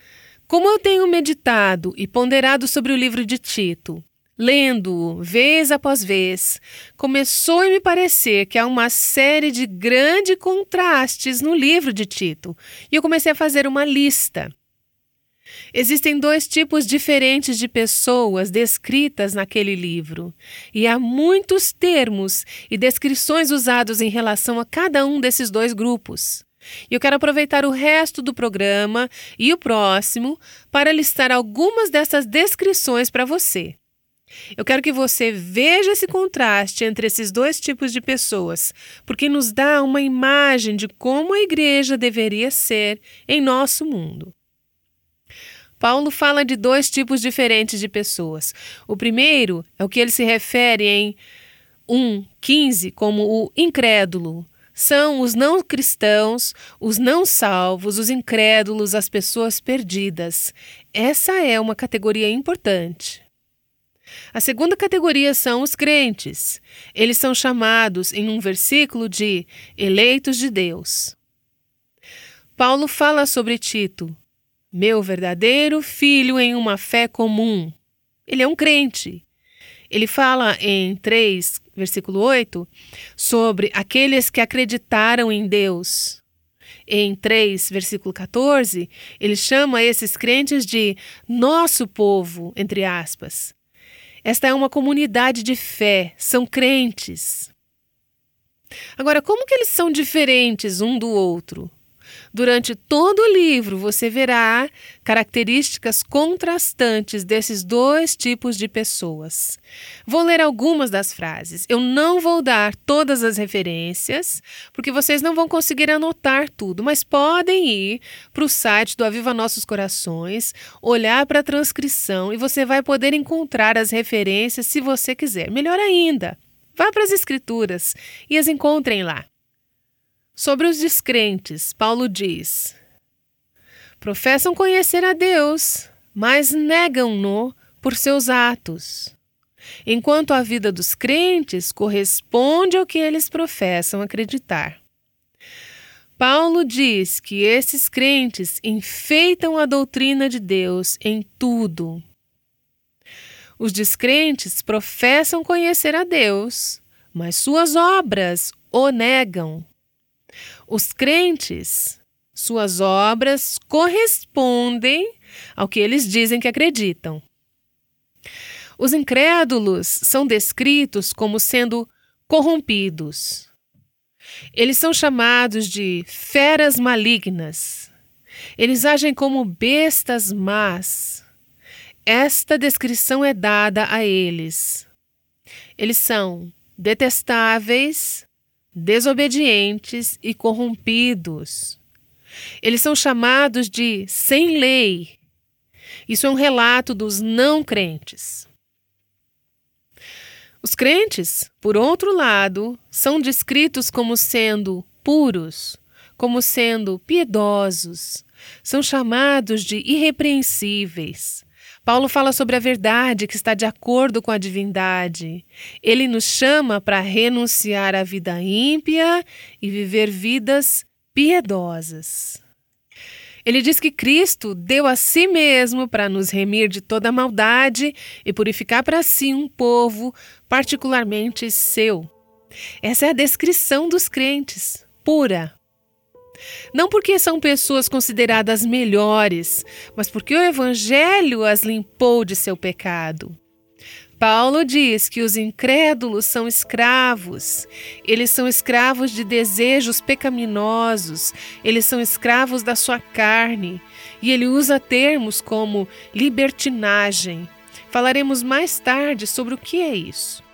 como 0.46 0.68
eu 0.68 0.78
tenho 0.78 1.06
meditado 1.06 1.92
e 1.96 2.06
ponderado 2.06 2.68
sobre 2.68 2.92
o 2.92 2.96
livro 2.96 3.26
de 3.26 3.36
Tito, 3.36 4.02
lendo-o 4.38 5.22
vez 5.22 5.72
após 5.72 6.04
vez, 6.04 6.60
começou 6.96 7.60
a 7.60 7.68
me 7.68 7.80
parecer 7.80 8.46
que 8.46 8.58
há 8.58 8.66
uma 8.66 8.88
série 8.90 9.50
de 9.50 9.66
grandes 9.66 10.36
contrastes 10.36 11.40
no 11.40 11.54
livro 11.54 11.92
de 11.92 12.04
Tito, 12.04 12.56
e 12.92 12.96
eu 12.96 13.02
comecei 13.02 13.32
a 13.32 13.34
fazer 13.34 13.66
uma 13.66 13.84
lista. 13.84 14.52
Existem 15.78 16.18
dois 16.18 16.48
tipos 16.48 16.86
diferentes 16.86 17.58
de 17.58 17.68
pessoas 17.68 18.50
descritas 18.50 19.34
naquele 19.34 19.74
livro, 19.74 20.32
e 20.72 20.86
há 20.86 20.98
muitos 20.98 21.70
termos 21.70 22.46
e 22.70 22.78
descrições 22.78 23.50
usados 23.50 24.00
em 24.00 24.08
relação 24.08 24.58
a 24.58 24.64
cada 24.64 25.04
um 25.04 25.20
desses 25.20 25.50
dois 25.50 25.74
grupos. 25.74 26.42
E 26.90 26.94
eu 26.94 26.98
quero 26.98 27.16
aproveitar 27.16 27.66
o 27.66 27.70
resto 27.70 28.22
do 28.22 28.32
programa 28.32 29.06
e 29.38 29.52
o 29.52 29.58
próximo 29.58 30.40
para 30.70 30.90
listar 30.90 31.30
algumas 31.30 31.90
dessas 31.90 32.24
descrições 32.24 33.10
para 33.10 33.26
você. 33.26 33.74
Eu 34.56 34.64
quero 34.64 34.80
que 34.80 34.94
você 34.94 35.30
veja 35.30 35.92
esse 35.92 36.06
contraste 36.06 36.84
entre 36.84 37.06
esses 37.06 37.30
dois 37.30 37.60
tipos 37.60 37.92
de 37.92 38.00
pessoas, 38.00 38.72
porque 39.04 39.28
nos 39.28 39.52
dá 39.52 39.82
uma 39.82 40.00
imagem 40.00 40.74
de 40.74 40.88
como 40.88 41.34
a 41.34 41.40
igreja 41.40 41.98
deveria 41.98 42.50
ser 42.50 42.98
em 43.28 43.42
nosso 43.42 43.84
mundo. 43.84 44.32
Paulo 45.78 46.10
fala 46.10 46.44
de 46.44 46.56
dois 46.56 46.88
tipos 46.90 47.20
diferentes 47.20 47.78
de 47.78 47.88
pessoas. 47.88 48.54
O 48.86 48.96
primeiro 48.96 49.64
é 49.78 49.84
o 49.84 49.88
que 49.88 50.00
ele 50.00 50.10
se 50.10 50.24
refere 50.24 50.84
em 50.86 51.16
1:15 51.88 52.90
como 52.92 53.22
o 53.22 53.52
incrédulo. 53.56 54.46
São 54.72 55.20
os 55.20 55.34
não 55.34 55.62
cristãos, 55.62 56.54
os 56.78 56.98
não 56.98 57.24
salvos, 57.24 57.98
os 57.98 58.10
incrédulos, 58.10 58.94
as 58.94 59.08
pessoas 59.08 59.58
perdidas. 59.58 60.52
Essa 60.92 61.32
é 61.32 61.58
uma 61.58 61.74
categoria 61.74 62.28
importante. 62.28 63.22
A 64.32 64.40
segunda 64.40 64.76
categoria 64.76 65.34
são 65.34 65.62
os 65.62 65.74
crentes. 65.74 66.60
Eles 66.94 67.18
são 67.18 67.34
chamados, 67.34 68.12
em 68.12 68.28
um 68.28 68.38
versículo, 68.38 69.08
de 69.08 69.46
eleitos 69.76 70.36
de 70.36 70.50
Deus. 70.50 71.16
Paulo 72.56 72.86
fala 72.86 73.26
sobre 73.26 73.58
Tito, 73.58 74.14
meu 74.76 75.02
verdadeiro 75.02 75.80
filho 75.80 76.38
em 76.38 76.54
uma 76.54 76.76
fé 76.76 77.08
comum. 77.08 77.72
Ele 78.26 78.42
é 78.42 78.46
um 78.46 78.54
crente. 78.54 79.24
Ele 79.90 80.06
fala 80.06 80.54
em 80.60 80.94
3, 80.96 81.62
versículo 81.74 82.20
8, 82.20 82.68
sobre 83.16 83.70
aqueles 83.72 84.28
que 84.28 84.38
acreditaram 84.38 85.32
em 85.32 85.46
Deus. 85.48 86.22
Em 86.86 87.14
3, 87.14 87.70
versículo 87.70 88.12
14, 88.12 88.86
ele 89.18 89.34
chama 89.34 89.82
esses 89.82 90.14
crentes 90.14 90.66
de 90.66 90.94
nosso 91.26 91.86
povo, 91.86 92.52
entre 92.54 92.84
aspas. 92.84 93.54
Esta 94.22 94.48
é 94.48 94.52
uma 94.52 94.68
comunidade 94.68 95.42
de 95.42 95.56
fé, 95.56 96.12
são 96.18 96.44
crentes. 96.44 97.48
Agora, 98.98 99.22
como 99.22 99.46
que 99.46 99.54
eles 99.54 99.68
são 99.68 99.90
diferentes 99.90 100.82
um 100.82 100.98
do 100.98 101.08
outro? 101.08 101.70
Durante 102.36 102.74
todo 102.74 103.18
o 103.18 103.32
livro, 103.32 103.78
você 103.78 104.10
verá 104.10 104.68
características 105.02 106.02
contrastantes 106.02 107.24
desses 107.24 107.64
dois 107.64 108.14
tipos 108.14 108.58
de 108.58 108.68
pessoas. 108.68 109.58
Vou 110.06 110.22
ler 110.22 110.42
algumas 110.42 110.90
das 110.90 111.14
frases. 111.14 111.64
Eu 111.66 111.80
não 111.80 112.20
vou 112.20 112.42
dar 112.42 112.76
todas 112.76 113.24
as 113.24 113.38
referências, 113.38 114.42
porque 114.74 114.92
vocês 114.92 115.22
não 115.22 115.34
vão 115.34 115.48
conseguir 115.48 115.90
anotar 115.90 116.50
tudo, 116.50 116.82
mas 116.82 117.02
podem 117.02 117.70
ir 117.70 118.00
para 118.34 118.44
o 118.44 118.50
site 118.50 118.98
do 118.98 119.04
Aviva 119.06 119.32
Nossos 119.32 119.64
Corações, 119.64 120.52
olhar 120.82 121.24
para 121.24 121.40
a 121.40 121.42
transcrição 121.42 122.34
e 122.34 122.36
você 122.36 122.66
vai 122.66 122.82
poder 122.82 123.14
encontrar 123.14 123.78
as 123.78 123.90
referências 123.90 124.66
se 124.66 124.78
você 124.78 125.14
quiser. 125.14 125.50
Melhor 125.50 125.80
ainda, 125.80 126.36
vá 126.76 126.92
para 126.92 127.02
as 127.02 127.12
Escrituras 127.12 127.94
e 128.28 128.36
as 128.36 128.46
encontrem 128.46 129.02
lá. 129.02 129.24
Sobre 130.38 130.66
os 130.66 130.76
descrentes, 130.76 131.72
Paulo 131.72 132.10
diz: 132.10 132.76
professam 133.98 134.54
conhecer 134.54 135.02
a 135.02 135.14
Deus, 135.14 135.88
mas 136.14 136.50
negam-no 136.52 137.56
por 137.80 137.96
seus 137.96 138.28
atos. 138.28 139.16
Enquanto 139.86 140.32
a 140.32 140.42
vida 140.42 140.70
dos 140.70 140.94
crentes 140.94 141.72
corresponde 141.72 142.76
ao 142.76 142.86
que 142.86 142.98
eles 142.98 143.30
professam 143.30 144.02
acreditar. 144.02 144.80
Paulo 146.18 146.64
diz 146.64 147.18
que 147.18 147.42
esses 147.42 147.88
crentes 147.88 148.60
enfeitam 148.62 149.58
a 149.58 149.66
doutrina 149.66 150.28
de 150.28 150.38
Deus 150.38 150.98
em 151.00 151.22
tudo. 151.38 152.02
Os 153.58 153.72
descrentes 153.72 154.62
professam 154.62 155.42
conhecer 155.42 155.94
a 155.94 156.04
Deus, 156.04 156.80
mas 157.12 157.36
suas 157.36 157.74
obras 157.74 158.52
o 158.70 158.90
negam. 158.90 159.64
Os 160.66 160.92
crentes, 160.92 162.00
suas 162.34 162.80
obras 162.80 163.58
correspondem 163.68 165.14
ao 165.54 165.68
que 165.68 165.80
eles 165.80 166.08
dizem 166.08 166.40
que 166.40 166.48
acreditam. 166.48 167.22
Os 168.78 168.92
incrédulos 168.92 169.86
são 169.86 170.26
descritos 170.26 171.12
como 171.12 171.40
sendo 171.40 171.88
corrompidos. 172.26 173.48
Eles 174.52 174.76
são 174.76 174.92
chamados 174.92 175.68
de 175.68 176.04
feras 176.06 176.78
malignas. 176.78 177.90
Eles 178.58 178.84
agem 178.84 179.14
como 179.14 179.44
bestas 179.44 180.32
más. 180.32 181.24
Esta 182.04 182.58
descrição 182.58 183.24
é 183.24 183.32
dada 183.32 183.86
a 183.88 184.04
eles. 184.04 184.86
Eles 185.78 185.96
são 185.96 186.52
detestáveis, 186.76 188.25
desobedientes 188.76 190.18
e 190.22 190.34
corrompidos. 190.34 191.80
Eles 192.60 192.82
são 192.82 192.94
chamados 192.94 193.70
de 193.70 194.04
sem 194.06 194.58
lei. 194.58 195.16
Isso 196.06 196.26
é 196.26 196.30
um 196.30 196.34
relato 196.34 196.94
dos 196.94 197.18
não 197.18 197.64
crentes. 197.64 198.46
Os 200.62 200.74
crentes, 200.74 201.50
por 201.58 201.76
outro 201.76 202.14
lado, 202.14 202.78
são 202.90 203.18
descritos 203.18 203.88
como 203.88 204.14
sendo 204.16 204.84
puros, 205.02 205.78
como 206.16 206.42
sendo 206.42 206.98
piedosos, 206.98 208.24
são 208.62 208.82
chamados 208.82 209.64
de 209.64 209.82
irrepreensíveis, 209.86 211.45
Paulo 211.86 212.08
fala 212.08 212.32
sobre 212.32 212.56
a 212.56 212.58
verdade 212.58 213.28
que 213.28 213.36
está 213.36 213.54
de 213.54 213.64
acordo 213.64 214.20
com 214.20 214.32
a 214.32 214.38
divindade. 214.38 215.46
Ele 215.80 216.08
nos 216.08 216.24
chama 216.24 216.80
para 216.80 216.98
renunciar 216.98 217.94
à 217.94 218.02
vida 218.02 218.42
ímpia 218.42 219.24
e 219.62 219.70
viver 219.70 220.10
vidas 220.10 220.84
piedosas. 221.14 222.42
Ele 223.44 223.62
diz 223.62 223.78
que 223.78 223.92
Cristo 223.92 224.52
deu 224.52 224.84
a 224.84 224.96
si 224.96 225.28
mesmo 225.28 225.86
para 225.86 226.08
nos 226.08 226.30
remir 226.30 226.68
de 226.68 226.80
toda 226.80 227.12
maldade 227.12 227.94
e 228.24 228.32
purificar 228.32 228.82
para 228.82 229.00
si 229.04 229.32
um 229.32 229.48
povo 229.48 230.12
particularmente 230.48 231.48
seu. 231.52 232.04
Essa 232.82 233.06
é 233.06 233.10
a 233.10 233.12
descrição 233.12 233.88
dos 233.88 234.08
crentes, 234.08 234.84
pura, 235.04 235.54
não 236.72 236.88
porque 236.88 237.18
são 237.18 237.40
pessoas 237.40 237.88
consideradas 237.88 238.64
melhores, 238.64 239.64
mas 239.96 240.10
porque 240.10 240.34
o 240.34 240.42
Evangelho 240.42 241.44
as 241.44 241.62
limpou 241.62 242.24
de 242.24 242.36
seu 242.36 242.56
pecado. 242.56 243.36
Paulo 244.18 244.64
diz 244.64 245.10
que 245.10 245.20
os 245.20 245.36
incrédulos 245.36 246.24
são 246.24 246.48
escravos, 246.48 247.68
eles 248.02 248.30
são 248.30 248.48
escravos 248.48 249.10
de 249.10 249.22
desejos 249.22 250.00
pecaminosos, 250.00 251.34
eles 251.62 251.84
são 251.84 252.00
escravos 252.00 252.62
da 252.62 252.74
sua 252.74 252.98
carne, 252.98 253.80
e 254.22 254.32
ele 254.32 254.46
usa 254.46 254.80
termos 254.80 255.42
como 255.42 255.86
libertinagem. 256.14 257.46
Falaremos 257.90 258.42
mais 258.42 258.78
tarde 258.78 259.26
sobre 259.26 259.52
o 259.52 259.58
que 259.58 259.82
é 259.82 259.94
isso. 259.94 260.45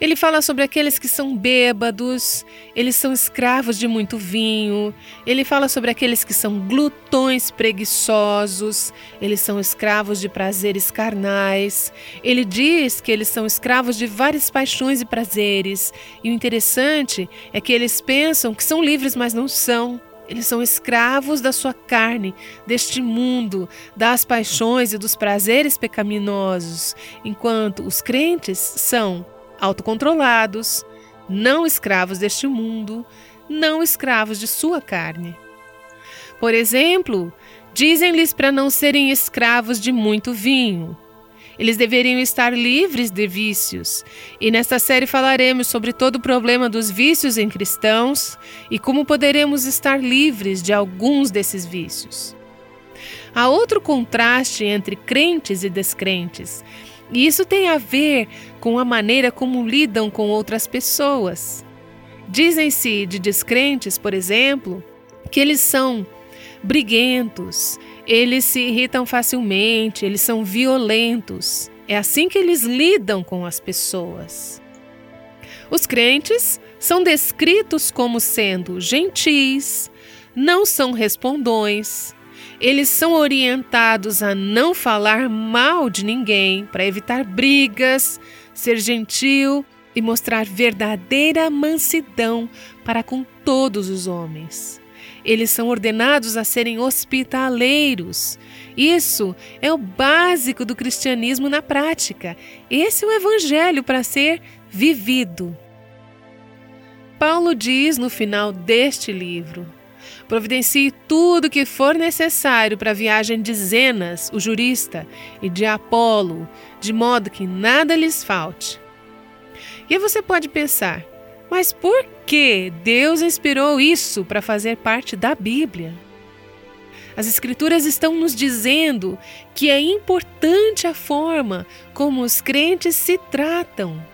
Ele 0.00 0.16
fala 0.16 0.42
sobre 0.42 0.64
aqueles 0.64 0.98
que 0.98 1.06
são 1.06 1.36
bêbados, 1.36 2.44
eles 2.74 2.96
são 2.96 3.12
escravos 3.12 3.78
de 3.78 3.86
muito 3.86 4.18
vinho. 4.18 4.92
Ele 5.24 5.44
fala 5.44 5.68
sobre 5.68 5.90
aqueles 5.90 6.24
que 6.24 6.34
são 6.34 6.58
glutões 6.58 7.50
preguiçosos, 7.52 8.92
eles 9.22 9.40
são 9.40 9.60
escravos 9.60 10.20
de 10.20 10.28
prazeres 10.28 10.90
carnais. 10.90 11.92
Ele 12.24 12.44
diz 12.44 13.00
que 13.00 13.12
eles 13.12 13.28
são 13.28 13.46
escravos 13.46 13.96
de 13.96 14.06
várias 14.06 14.50
paixões 14.50 15.00
e 15.00 15.04
prazeres. 15.04 15.92
E 16.24 16.30
o 16.30 16.32
interessante 16.32 17.30
é 17.52 17.60
que 17.60 17.72
eles 17.72 18.00
pensam 18.00 18.52
que 18.52 18.64
são 18.64 18.82
livres, 18.82 19.14
mas 19.14 19.32
não 19.32 19.46
são. 19.46 20.00
Eles 20.28 20.46
são 20.46 20.62
escravos 20.62 21.40
da 21.40 21.52
sua 21.52 21.72
carne, 21.72 22.34
deste 22.66 23.00
mundo, 23.00 23.68
das 23.94 24.24
paixões 24.24 24.92
e 24.92 24.98
dos 24.98 25.14
prazeres 25.14 25.76
pecaminosos, 25.76 26.96
enquanto 27.24 27.86
os 27.86 28.00
crentes 28.00 28.58
são 28.58 29.24
autocontrolados, 29.60 30.84
não 31.28 31.66
escravos 31.66 32.18
deste 32.18 32.46
mundo, 32.46 33.04
não 33.48 33.82
escravos 33.82 34.38
de 34.38 34.46
sua 34.46 34.80
carne. 34.80 35.36
Por 36.40 36.52
exemplo, 36.52 37.32
dizem-lhes 37.72 38.32
para 38.32 38.52
não 38.52 38.68
serem 38.68 39.10
escravos 39.10 39.80
de 39.80 39.92
muito 39.92 40.32
vinho. 40.32 40.96
Eles 41.58 41.76
deveriam 41.76 42.18
estar 42.18 42.52
livres 42.52 43.10
de 43.10 43.26
vícios. 43.26 44.04
E 44.40 44.50
nesta 44.50 44.78
série 44.78 45.06
falaremos 45.06 45.68
sobre 45.68 45.92
todo 45.92 46.16
o 46.16 46.20
problema 46.20 46.68
dos 46.68 46.90
vícios 46.90 47.38
em 47.38 47.48
cristãos 47.48 48.36
e 48.70 48.78
como 48.78 49.04
poderemos 49.04 49.64
estar 49.64 50.02
livres 50.02 50.62
de 50.62 50.72
alguns 50.72 51.30
desses 51.30 51.64
vícios. 51.64 52.34
Há 53.34 53.48
outro 53.48 53.80
contraste 53.80 54.64
entre 54.64 54.94
crentes 54.96 55.64
e 55.64 55.68
descrentes, 55.68 56.64
e 57.12 57.26
isso 57.26 57.44
tem 57.44 57.68
a 57.68 57.78
ver 57.78 58.28
com 58.60 58.78
a 58.78 58.84
maneira 58.84 59.30
como 59.30 59.66
lidam 59.66 60.10
com 60.10 60.28
outras 60.28 60.66
pessoas. 60.66 61.64
Dizem-se 62.28 63.06
de 63.06 63.18
descrentes, 63.18 63.98
por 63.98 64.14
exemplo, 64.14 64.82
que 65.30 65.38
eles 65.38 65.60
são 65.60 66.06
briguentos, 66.62 67.78
eles 68.06 68.44
se 68.44 68.60
irritam 68.60 69.04
facilmente, 69.04 70.04
eles 70.04 70.22
são 70.22 70.44
violentos. 70.44 71.70
É 71.86 71.96
assim 71.96 72.28
que 72.28 72.38
eles 72.38 72.62
lidam 72.62 73.22
com 73.22 73.44
as 73.44 73.60
pessoas. 73.60 74.62
Os 75.70 75.86
crentes 75.86 76.58
são 76.78 77.02
descritos 77.02 77.90
como 77.90 78.20
sendo 78.20 78.80
gentis, 78.80 79.90
não 80.34 80.64
são 80.64 80.92
respondões, 80.92 82.13
eles 82.60 82.88
são 82.88 83.12
orientados 83.12 84.22
a 84.22 84.34
não 84.34 84.74
falar 84.74 85.28
mal 85.28 85.90
de 85.90 86.04
ninguém, 86.04 86.66
para 86.66 86.84
evitar 86.84 87.24
brigas, 87.24 88.20
ser 88.52 88.78
gentil 88.78 89.64
e 89.94 90.02
mostrar 90.02 90.44
verdadeira 90.44 91.50
mansidão 91.50 92.48
para 92.84 93.02
com 93.02 93.24
todos 93.44 93.88
os 93.88 94.06
homens. 94.06 94.80
Eles 95.24 95.50
são 95.50 95.68
ordenados 95.68 96.36
a 96.36 96.44
serem 96.44 96.78
hospitaleiros. 96.78 98.38
Isso 98.76 99.34
é 99.60 99.72
o 99.72 99.78
básico 99.78 100.64
do 100.64 100.76
cristianismo 100.76 101.48
na 101.48 101.62
prática. 101.62 102.36
Esse 102.70 103.04
é 103.04 103.08
o 103.08 103.12
evangelho 103.12 103.82
para 103.82 104.02
ser 104.02 104.42
vivido. 104.68 105.56
Paulo 107.18 107.54
diz 107.54 107.96
no 107.96 108.10
final 108.10 108.52
deste 108.52 109.12
livro: 109.12 109.66
Providencie 110.34 110.90
tudo 111.06 111.48
que 111.48 111.64
for 111.64 111.94
necessário 111.94 112.76
para 112.76 112.90
a 112.90 112.92
viagem 112.92 113.40
de 113.40 113.54
Zenas, 113.54 114.32
o 114.32 114.40
jurista, 114.40 115.06
e 115.40 115.48
de 115.48 115.64
Apolo, 115.64 116.48
de 116.80 116.92
modo 116.92 117.30
que 117.30 117.46
nada 117.46 117.94
lhes 117.94 118.24
falte. 118.24 118.80
E 119.88 119.94
aí 119.94 120.00
você 120.00 120.20
pode 120.20 120.48
pensar, 120.48 121.04
mas 121.48 121.72
por 121.72 122.04
que 122.26 122.72
Deus 122.82 123.22
inspirou 123.22 123.80
isso 123.80 124.24
para 124.24 124.42
fazer 124.42 124.76
parte 124.78 125.14
da 125.14 125.36
Bíblia? 125.36 125.94
As 127.16 127.28
Escrituras 127.28 127.86
estão 127.86 128.12
nos 128.16 128.34
dizendo 128.34 129.16
que 129.54 129.70
é 129.70 129.78
importante 129.78 130.88
a 130.88 130.94
forma 130.94 131.64
como 131.92 132.22
os 132.22 132.40
crentes 132.40 132.96
se 132.96 133.18
tratam. 133.30 134.04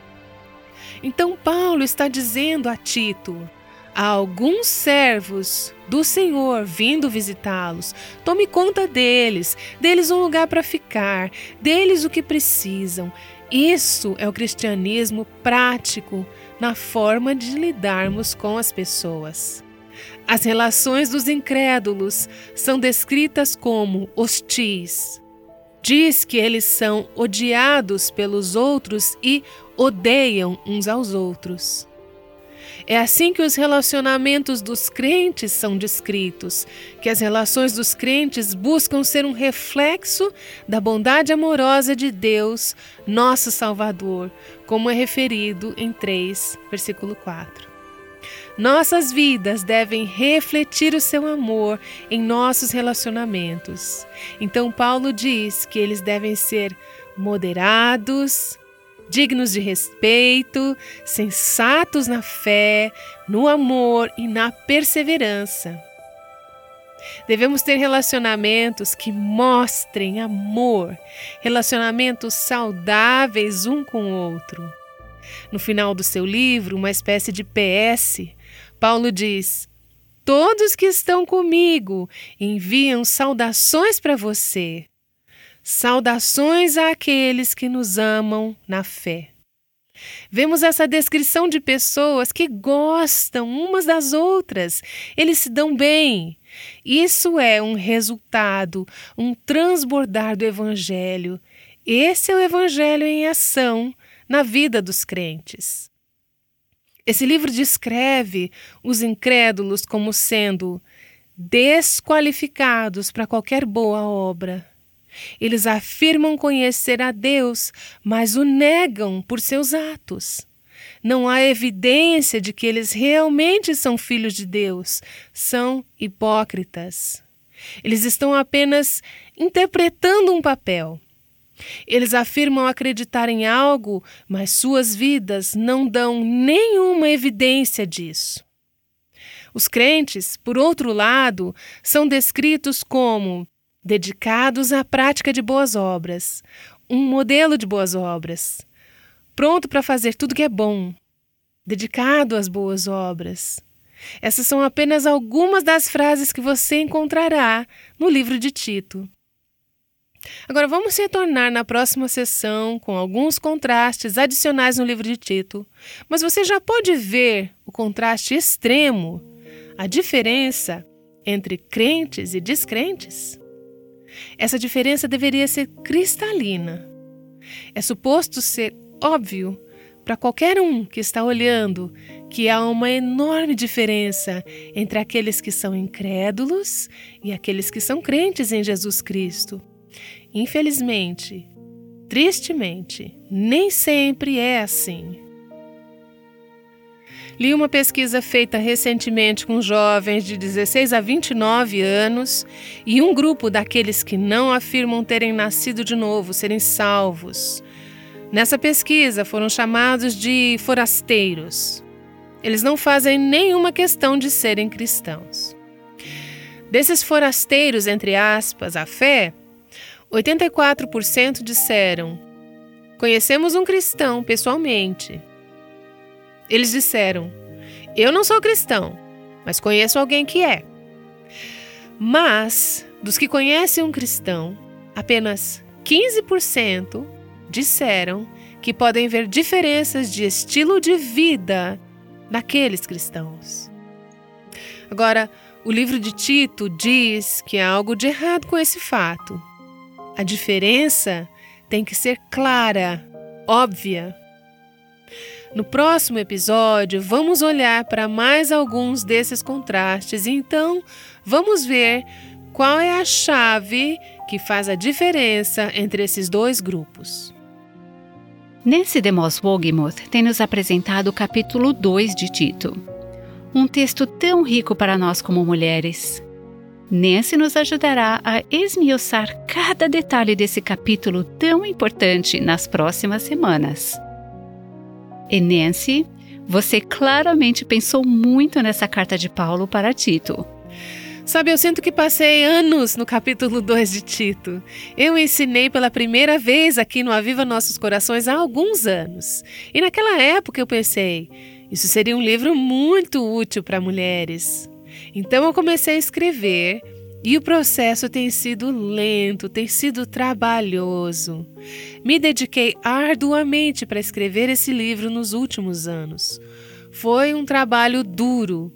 Então, 1.02 1.35
Paulo 1.42 1.83
está 1.83 2.09
dizendo 2.09 2.68
a 2.68 2.76
Tito: 2.76 3.48
alguns 4.06 4.66
servos 4.66 5.74
do 5.86 6.02
Senhor 6.02 6.64
vindo 6.64 7.10
visitá-los. 7.10 7.94
Tome 8.24 8.46
conta 8.46 8.88
deles, 8.88 9.58
deles 9.78 10.10
um 10.10 10.20
lugar 10.20 10.46
para 10.46 10.62
ficar, 10.62 11.30
deles 11.60 12.02
o 12.04 12.08
que 12.08 12.22
precisam. 12.22 13.12
Isso 13.50 14.14
é 14.18 14.26
o 14.26 14.32
cristianismo 14.32 15.26
prático 15.42 16.24
na 16.58 16.74
forma 16.74 17.34
de 17.34 17.50
lidarmos 17.56 18.32
com 18.32 18.56
as 18.56 18.72
pessoas. 18.72 19.62
As 20.26 20.44
relações 20.44 21.10
dos 21.10 21.28
incrédulos 21.28 22.26
são 22.54 22.78
descritas 22.78 23.54
como 23.54 24.08
hostis. 24.16 25.20
Diz 25.82 26.24
que 26.24 26.38
eles 26.38 26.64
são 26.64 27.06
odiados 27.14 28.10
pelos 28.10 28.56
outros 28.56 29.14
e 29.22 29.42
odeiam 29.76 30.58
uns 30.66 30.88
aos 30.88 31.12
outros. 31.12 31.89
É 32.90 32.98
assim 32.98 33.33
que 33.33 33.40
os 33.40 33.55
relacionamentos 33.55 34.61
dos 34.61 34.90
crentes 34.90 35.53
são 35.53 35.79
descritos, 35.79 36.66
que 37.00 37.09
as 37.09 37.20
relações 37.20 37.72
dos 37.72 37.94
crentes 37.94 38.53
buscam 38.53 39.05
ser 39.05 39.24
um 39.24 39.31
reflexo 39.31 40.33
da 40.66 40.81
bondade 40.81 41.33
amorosa 41.33 41.94
de 41.94 42.11
Deus, 42.11 42.74
nosso 43.07 43.53
Salvador, 43.53 44.29
como 44.66 44.90
é 44.90 44.92
referido 44.92 45.72
em 45.76 45.92
3, 45.92 46.59
versículo 46.68 47.14
4. 47.14 47.70
Nossas 48.59 49.12
vidas 49.12 49.62
devem 49.62 50.05
refletir 50.05 50.92
o 50.92 51.00
seu 51.00 51.29
amor 51.29 51.79
em 52.11 52.20
nossos 52.20 52.72
relacionamentos. 52.72 54.05
Então, 54.40 54.72
Paulo 54.72 55.12
diz 55.12 55.64
que 55.64 55.79
eles 55.79 56.00
devem 56.00 56.35
ser 56.35 56.76
moderados, 57.16 58.59
dignos 59.11 59.53
de 59.53 59.61
respeito, 59.61 60.77
sensatos 61.05 62.07
na 62.07 62.23
fé, 62.23 62.92
no 63.29 63.49
amor 63.49 64.11
e 64.16 64.29
na 64.29 64.53
perseverança. 64.53 65.83
Devemos 67.27 67.62
ter 67.62 67.77
relacionamentos 67.77 68.94
que 68.94 69.11
mostrem 69.11 70.20
amor, 70.20 70.96
relacionamentos 71.40 72.35
saudáveis 72.35 73.66
um 73.66 73.85
com 73.85 74.05
o 74.05 74.33
outro. 74.33 74.73
No 75.51 75.59
final 75.59 75.94
do 75.94 76.03
seu 76.03 76.25
livro, 76.25 76.77
uma 76.77 76.90
espécie 76.90 77.33
de 77.33 77.44
PS, 77.44 78.29
Paulo 78.79 79.11
diz: 79.11 79.68
Todos 80.25 80.77
que 80.77 80.87
estão 80.87 81.25
comigo 81.25 82.09
enviam 82.38 83.05
saudações 83.05 83.99
para 83.99 84.16
você. 84.16 84.89
Saudações 85.72 86.76
àqueles 86.76 87.54
que 87.54 87.68
nos 87.68 87.96
amam 87.96 88.56
na 88.66 88.83
fé. 88.83 89.28
Vemos 90.28 90.64
essa 90.64 90.87
descrição 90.87 91.48
de 91.48 91.61
pessoas 91.61 92.33
que 92.33 92.48
gostam 92.48 93.48
umas 93.48 93.85
das 93.85 94.12
outras, 94.12 94.83
eles 95.16 95.38
se 95.38 95.48
dão 95.48 95.76
bem. 95.76 96.37
Isso 96.85 97.38
é 97.38 97.62
um 97.62 97.74
resultado, 97.74 98.85
um 99.16 99.33
transbordar 99.33 100.37
do 100.37 100.44
Evangelho. 100.44 101.40
Esse 101.87 102.33
é 102.33 102.35
o 102.35 102.40
Evangelho 102.40 103.06
em 103.06 103.28
ação 103.28 103.94
na 104.28 104.42
vida 104.42 104.83
dos 104.83 105.04
crentes. 105.04 105.88
Esse 107.06 107.24
livro 107.24 107.48
descreve 107.50 108.50
os 108.83 109.02
incrédulos 109.02 109.87
como 109.87 110.12
sendo 110.12 110.83
desqualificados 111.37 113.12
para 113.12 113.26
qualquer 113.26 113.64
boa 113.64 114.02
obra. 114.02 114.69
Eles 115.40 115.66
afirmam 115.66 116.37
conhecer 116.37 117.00
a 117.02 117.12
Deus, 117.12 117.72
mas 118.02 118.37
o 118.37 118.44
negam 118.44 119.22
por 119.22 119.40
seus 119.40 119.74
atos. 119.74 120.46
Não 121.02 121.28
há 121.28 121.42
evidência 121.42 122.40
de 122.40 122.52
que 122.52 122.66
eles 122.66 122.92
realmente 122.92 123.74
são 123.74 123.96
filhos 123.96 124.35
de 124.35 124.46
Deus, 124.46 125.00
são 125.33 125.85
hipócritas. 125.98 127.22
Eles 127.83 128.04
estão 128.04 128.35
apenas 128.35 129.02
interpretando 129.37 130.33
um 130.33 130.42
papel. 130.42 131.00
Eles 131.87 132.14
afirmam 132.14 132.66
acreditar 132.66 133.28
em 133.28 133.46
algo, 133.46 134.02
mas 134.28 134.50
suas 134.50 134.94
vidas 134.94 135.54
não 135.54 135.87
dão 135.87 136.24
nenhuma 136.24 137.09
evidência 137.09 137.87
disso. 137.87 138.44
Os 139.52 139.68
crentes, 139.68 140.37
por 140.37 140.56
outro 140.56 140.92
lado, 140.92 141.54
são 141.83 142.06
descritos 142.06 142.83
como 142.83 143.46
dedicados 143.82 144.72
à 144.72 144.84
prática 144.84 145.32
de 145.32 145.40
boas 145.40 145.74
obras, 145.74 146.42
um 146.88 146.98
modelo 146.98 147.56
de 147.56 147.66
boas 147.66 147.94
obras, 147.94 148.60
pronto 149.34 149.68
para 149.68 149.82
fazer 149.82 150.14
tudo 150.14 150.34
que 150.34 150.42
é 150.42 150.48
bom, 150.48 150.94
dedicado 151.66 152.36
às 152.36 152.48
boas 152.48 152.86
obras. 152.86 153.60
Essas 154.20 154.46
são 154.46 154.62
apenas 154.62 155.06
algumas 155.06 155.62
das 155.62 155.88
frases 155.88 156.32
que 156.32 156.40
você 156.40 156.80
encontrará 156.80 157.66
no 157.98 158.08
livro 158.08 158.38
de 158.38 158.50
Tito. 158.50 159.08
Agora 160.46 160.68
vamos 160.68 160.96
retornar 160.98 161.50
na 161.50 161.64
próxima 161.64 162.06
sessão 162.06 162.78
com 162.78 162.96
alguns 162.96 163.38
contrastes 163.38 164.18
adicionais 164.18 164.76
no 164.76 164.84
livro 164.84 165.04
de 165.04 165.16
Tito, 165.16 165.66
mas 166.08 166.20
você 166.20 166.44
já 166.44 166.60
pode 166.60 166.94
ver 166.94 167.52
o 167.64 167.72
contraste 167.72 168.34
extremo, 168.34 169.22
a 169.78 169.86
diferença 169.86 170.84
entre 171.24 171.56
crentes 171.56 172.34
e 172.34 172.40
descrentes. 172.40 173.39
Essa 174.38 174.59
diferença 174.59 175.09
deveria 175.09 175.46
ser 175.46 175.66
cristalina. 175.83 176.88
É 177.75 177.81
suposto 177.81 178.40
ser 178.40 178.75
óbvio 179.03 179.59
para 180.05 180.16
qualquer 180.16 180.61
um 180.61 180.85
que 180.85 181.01
está 181.01 181.23
olhando 181.23 181.92
que 182.31 182.49
há 182.49 182.64
uma 182.64 182.90
enorme 182.90 183.55
diferença 183.55 184.44
entre 184.75 184.99
aqueles 184.99 185.40
que 185.40 185.51
são 185.51 185.75
incrédulos 185.75 186.88
e 187.23 187.33
aqueles 187.33 187.70
que 187.70 187.81
são 187.81 188.01
crentes 188.01 188.53
em 188.53 188.62
Jesus 188.62 189.03
Cristo. 189.03 189.61
Infelizmente, 190.33 191.49
tristemente, 192.09 193.16
nem 193.31 193.70
sempre 193.70 194.38
é 194.38 194.62
assim. 194.62 195.29
Li 197.40 197.55
uma 197.55 197.70
pesquisa 197.70 198.20
feita 198.20 198.59
recentemente 198.59 199.46
com 199.46 199.62
jovens 199.62 200.26
de 200.26 200.37
16 200.37 200.92
a 200.92 201.00
29 201.00 201.81
anos 201.81 202.44
e 202.85 203.00
um 203.00 203.14
grupo 203.14 203.48
daqueles 203.48 204.03
que 204.03 204.18
não 204.18 204.53
afirmam 204.53 205.03
terem 205.03 205.33
nascido 205.33 205.83
de 205.83 205.96
novo, 205.96 206.35
serem 206.35 206.59
salvos. 206.59 207.64
Nessa 208.31 208.59
pesquisa 208.59 209.24
foram 209.24 209.48
chamados 209.48 210.14
de 210.14 210.57
forasteiros. 210.59 211.83
Eles 212.42 212.62
não 212.62 212.76
fazem 212.76 213.18
nenhuma 213.18 213.72
questão 213.72 214.18
de 214.18 214.31
serem 214.31 214.68
cristãos. 214.68 215.57
Desses 216.70 217.03
forasteiros, 217.03 217.87
entre 217.87 218.16
aspas, 218.16 218.76
a 218.76 218.85
fé, 218.85 219.33
84% 220.12 221.42
disseram: 221.42 222.18
Conhecemos 222.98 223.55
um 223.55 223.64
cristão 223.64 224.22
pessoalmente. 224.22 225.29
Eles 226.50 226.72
disseram: 226.72 227.32
Eu 227.96 228.12
não 228.12 228.24
sou 228.24 228.40
cristão, 228.40 228.98
mas 229.46 229.60
conheço 229.60 229.98
alguém 229.98 230.26
que 230.26 230.42
é. 230.42 230.64
Mas, 231.98 232.86
dos 233.02 233.16
que 233.16 233.28
conhecem 233.28 233.84
um 233.84 233.92
cristão, 233.92 234.58
apenas 234.96 235.62
15% 235.84 237.06
disseram 237.48 238.26
que 238.60 238.74
podem 238.74 239.08
ver 239.08 239.26
diferenças 239.26 240.12
de 240.12 240.24
estilo 240.24 240.80
de 240.80 240.96
vida 240.96 241.80
naqueles 242.30 242.86
cristãos. 242.86 243.70
Agora, 244.90 245.30
o 245.64 245.70
livro 245.70 245.98
de 245.98 246.12
Tito 246.12 246.68
diz 246.68 247.42
que 247.42 247.58
há 247.58 247.68
algo 247.68 247.94
de 247.94 248.08
errado 248.08 248.46
com 248.46 248.56
esse 248.56 248.80
fato. 248.80 249.40
A 250.16 250.22
diferença 250.22 251.28
tem 251.68 251.84
que 251.84 251.94
ser 251.94 252.18
clara, 252.30 253.06
óbvia. 253.46 254.16
No 255.54 255.64
próximo 255.64 256.18
episódio, 256.18 257.02
vamos 257.02 257.42
olhar 257.42 257.84
para 257.84 258.06
mais 258.06 258.52
alguns 258.52 259.02
desses 259.02 259.42
contrastes 259.42 260.26
então 260.26 260.82
vamos 261.24 261.66
ver 261.66 262.04
qual 262.52 262.78
é 262.78 263.00
a 263.00 263.04
chave 263.04 263.98
que 264.28 264.38
faz 264.38 264.68
a 264.68 264.76
diferença 264.76 265.70
entre 265.74 266.04
esses 266.04 266.28
dois 266.28 266.60
grupos. 266.60 267.34
Nancy 268.64 269.00
DeMoss 269.00 269.42
Wogemuth 269.42 270.08
tem 270.08 270.22
nos 270.22 270.40
apresentado 270.40 271.08
o 271.08 271.12
capítulo 271.12 271.72
2 271.72 272.14
de 272.14 272.28
Tito. 272.30 272.76
Um 273.52 273.66
texto 273.66 274.06
tão 274.06 274.42
rico 274.42 274.76
para 274.76 274.96
nós 274.96 275.20
como 275.20 275.44
mulheres. 275.44 276.22
Nancy 276.88 277.36
nos 277.36 277.56
ajudará 277.56 278.20
a 278.22 278.42
esmiuçar 278.50 279.46
cada 279.46 279.88
detalhe 279.88 280.36
desse 280.36 280.60
capítulo 280.60 281.24
tão 281.24 281.64
importante 281.64 282.38
nas 282.38 282.66
próximas 282.66 283.22
semanas. 283.22 283.98
E 285.30 285.40
Nancy, 285.40 286.06
você 286.46 286.80
claramente 286.80 287.64
pensou 287.64 288.04
muito 288.04 288.60
nessa 288.60 288.88
carta 288.88 289.16
de 289.16 289.28
Paulo 289.28 289.68
para 289.68 289.94
Tito. 289.94 290.44
Sabe, 291.24 291.52
eu 291.52 291.58
sinto 291.58 291.80
que 291.80 291.92
passei 291.92 292.42
anos 292.44 292.96
no 292.96 293.06
capítulo 293.06 293.62
2 293.62 293.92
de 293.92 294.00
Tito. 294.00 294.60
Eu 294.96 295.16
ensinei 295.16 295.70
pela 295.70 295.88
primeira 295.88 296.36
vez 296.40 296.76
aqui 296.76 297.04
no 297.04 297.12
Aviva 297.12 297.44
Nossos 297.44 297.78
Corações 297.78 298.26
há 298.26 298.34
alguns 298.34 298.84
anos. 298.84 299.44
E 299.72 299.80
naquela 299.80 300.20
época 300.20 300.60
eu 300.60 300.66
pensei, 300.66 301.28
isso 301.70 301.86
seria 301.86 302.16
um 302.16 302.20
livro 302.20 302.56
muito 302.56 303.24
útil 303.24 303.62
para 303.62 303.80
mulheres. 303.80 304.68
Então 305.14 305.44
eu 305.44 305.54
comecei 305.54 305.94
a 305.94 305.98
escrever 305.98 306.82
e 307.22 307.37
o 307.37 307.42
processo 307.42 308.09
tem 308.09 308.30
sido 308.30 308.70
lento, 308.70 309.48
tem 309.48 309.66
sido 309.66 310.06
trabalhoso. 310.06 311.46
Me 312.02 312.18
dediquei 312.18 312.74
arduamente 312.83 313.85
para 313.85 314.00
escrever 314.00 314.48
esse 314.48 314.72
livro 314.72 315.11
nos 315.11 315.33
últimos 315.33 315.87
anos. 315.87 316.40
Foi 316.90 317.35
um 317.35 317.44
trabalho 317.44 318.02
duro, 318.02 318.72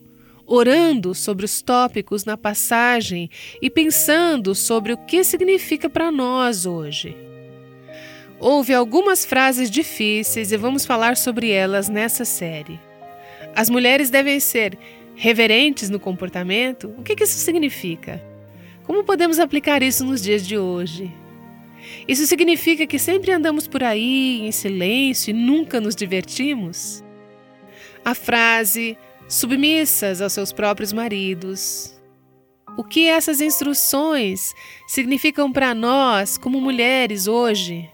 orando 0.46 1.14
sobre 1.14 1.46
os 1.46 1.62
tópicos 1.62 2.26
na 2.26 2.36
passagem 2.36 3.30
e 3.62 3.70
pensando 3.70 4.54
sobre 4.54 4.92
o 4.92 4.98
que 4.98 5.24
significa 5.24 5.88
para 5.88 6.12
nós 6.12 6.66
hoje. 6.66 7.16
Houve 8.38 8.74
algumas 8.74 9.24
frases 9.24 9.70
difíceis 9.70 10.52
e 10.52 10.56
vamos 10.58 10.84
falar 10.84 11.16
sobre 11.16 11.50
elas 11.50 11.88
nessa 11.88 12.26
série. 12.26 12.78
As 13.56 13.70
mulheres 13.70 14.10
devem 14.10 14.38
ser 14.38 14.76
reverentes 15.14 15.88
no 15.88 16.00
comportamento? 16.00 16.92
O 16.98 17.02
que 17.02 17.22
isso 17.22 17.38
significa? 17.38 18.33
Como 18.84 19.02
podemos 19.02 19.38
aplicar 19.38 19.82
isso 19.82 20.04
nos 20.04 20.22
dias 20.22 20.46
de 20.46 20.58
hoje? 20.58 21.10
Isso 22.06 22.26
significa 22.26 22.86
que 22.86 22.98
sempre 22.98 23.32
andamos 23.32 23.66
por 23.66 23.82
aí 23.82 24.46
em 24.46 24.52
silêncio 24.52 25.30
e 25.30 25.34
nunca 25.34 25.80
nos 25.80 25.96
divertimos? 25.96 27.02
A 28.04 28.14
frase 28.14 28.96
submissas 29.28 30.20
aos 30.20 30.32
seus 30.32 30.52
próprios 30.52 30.92
maridos. 30.92 31.98
O 32.76 32.84
que 32.84 33.08
essas 33.08 33.40
instruções 33.40 34.52
significam 34.86 35.50
para 35.50 35.74
nós 35.74 36.36
como 36.36 36.60
mulheres 36.60 37.26
hoje? 37.26 37.88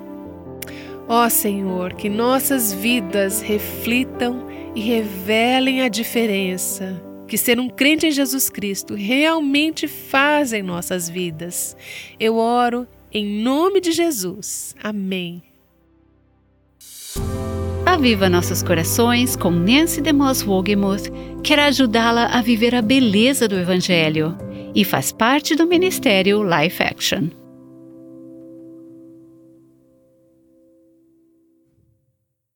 Ó 1.08 1.28
Senhor, 1.30 1.94
que 1.94 2.08
nossas 2.08 2.72
vidas 2.72 3.42
reflitam 3.42 4.49
e 4.76 4.82
revelem 4.82 5.82
a 5.82 5.90
diferença 5.90 7.02
que 7.28 7.38
ser 7.38 7.60
um 7.60 7.70
crente 7.70 8.08
em 8.08 8.12
Jesus 8.12 8.50
Cristo 8.50 8.96
realmente 8.96 9.88
faz 9.88 10.52
em 10.52 10.64
nossas 10.64 11.08
vidas. 11.08 11.78
Eu 12.20 12.38
oro 12.38 12.88
em 13.14 13.42
nome 13.42 13.80
de 13.80 13.92
Jesus. 13.92 14.76
Amém. 14.82 15.44
Aviva 17.86 18.30
Nossos 18.30 18.62
Corações 18.62 19.36
com 19.36 19.50
Nancy 19.50 20.02
DeMoss 20.02 20.46
Wogemuth 20.46 21.10
quer 21.44 21.60
ajudá-la 21.60 22.28
a 22.28 22.42
viver 22.42 22.76
a 22.76 22.82
beleza 22.82 23.48
do 23.48 23.58
Evangelho 23.58 24.38
e 24.76 24.84
faz 24.84 25.12
parte 25.12 25.56
do 25.56 25.66
ministério 25.66 26.44
Life 26.44 26.82
Action. 26.82 27.39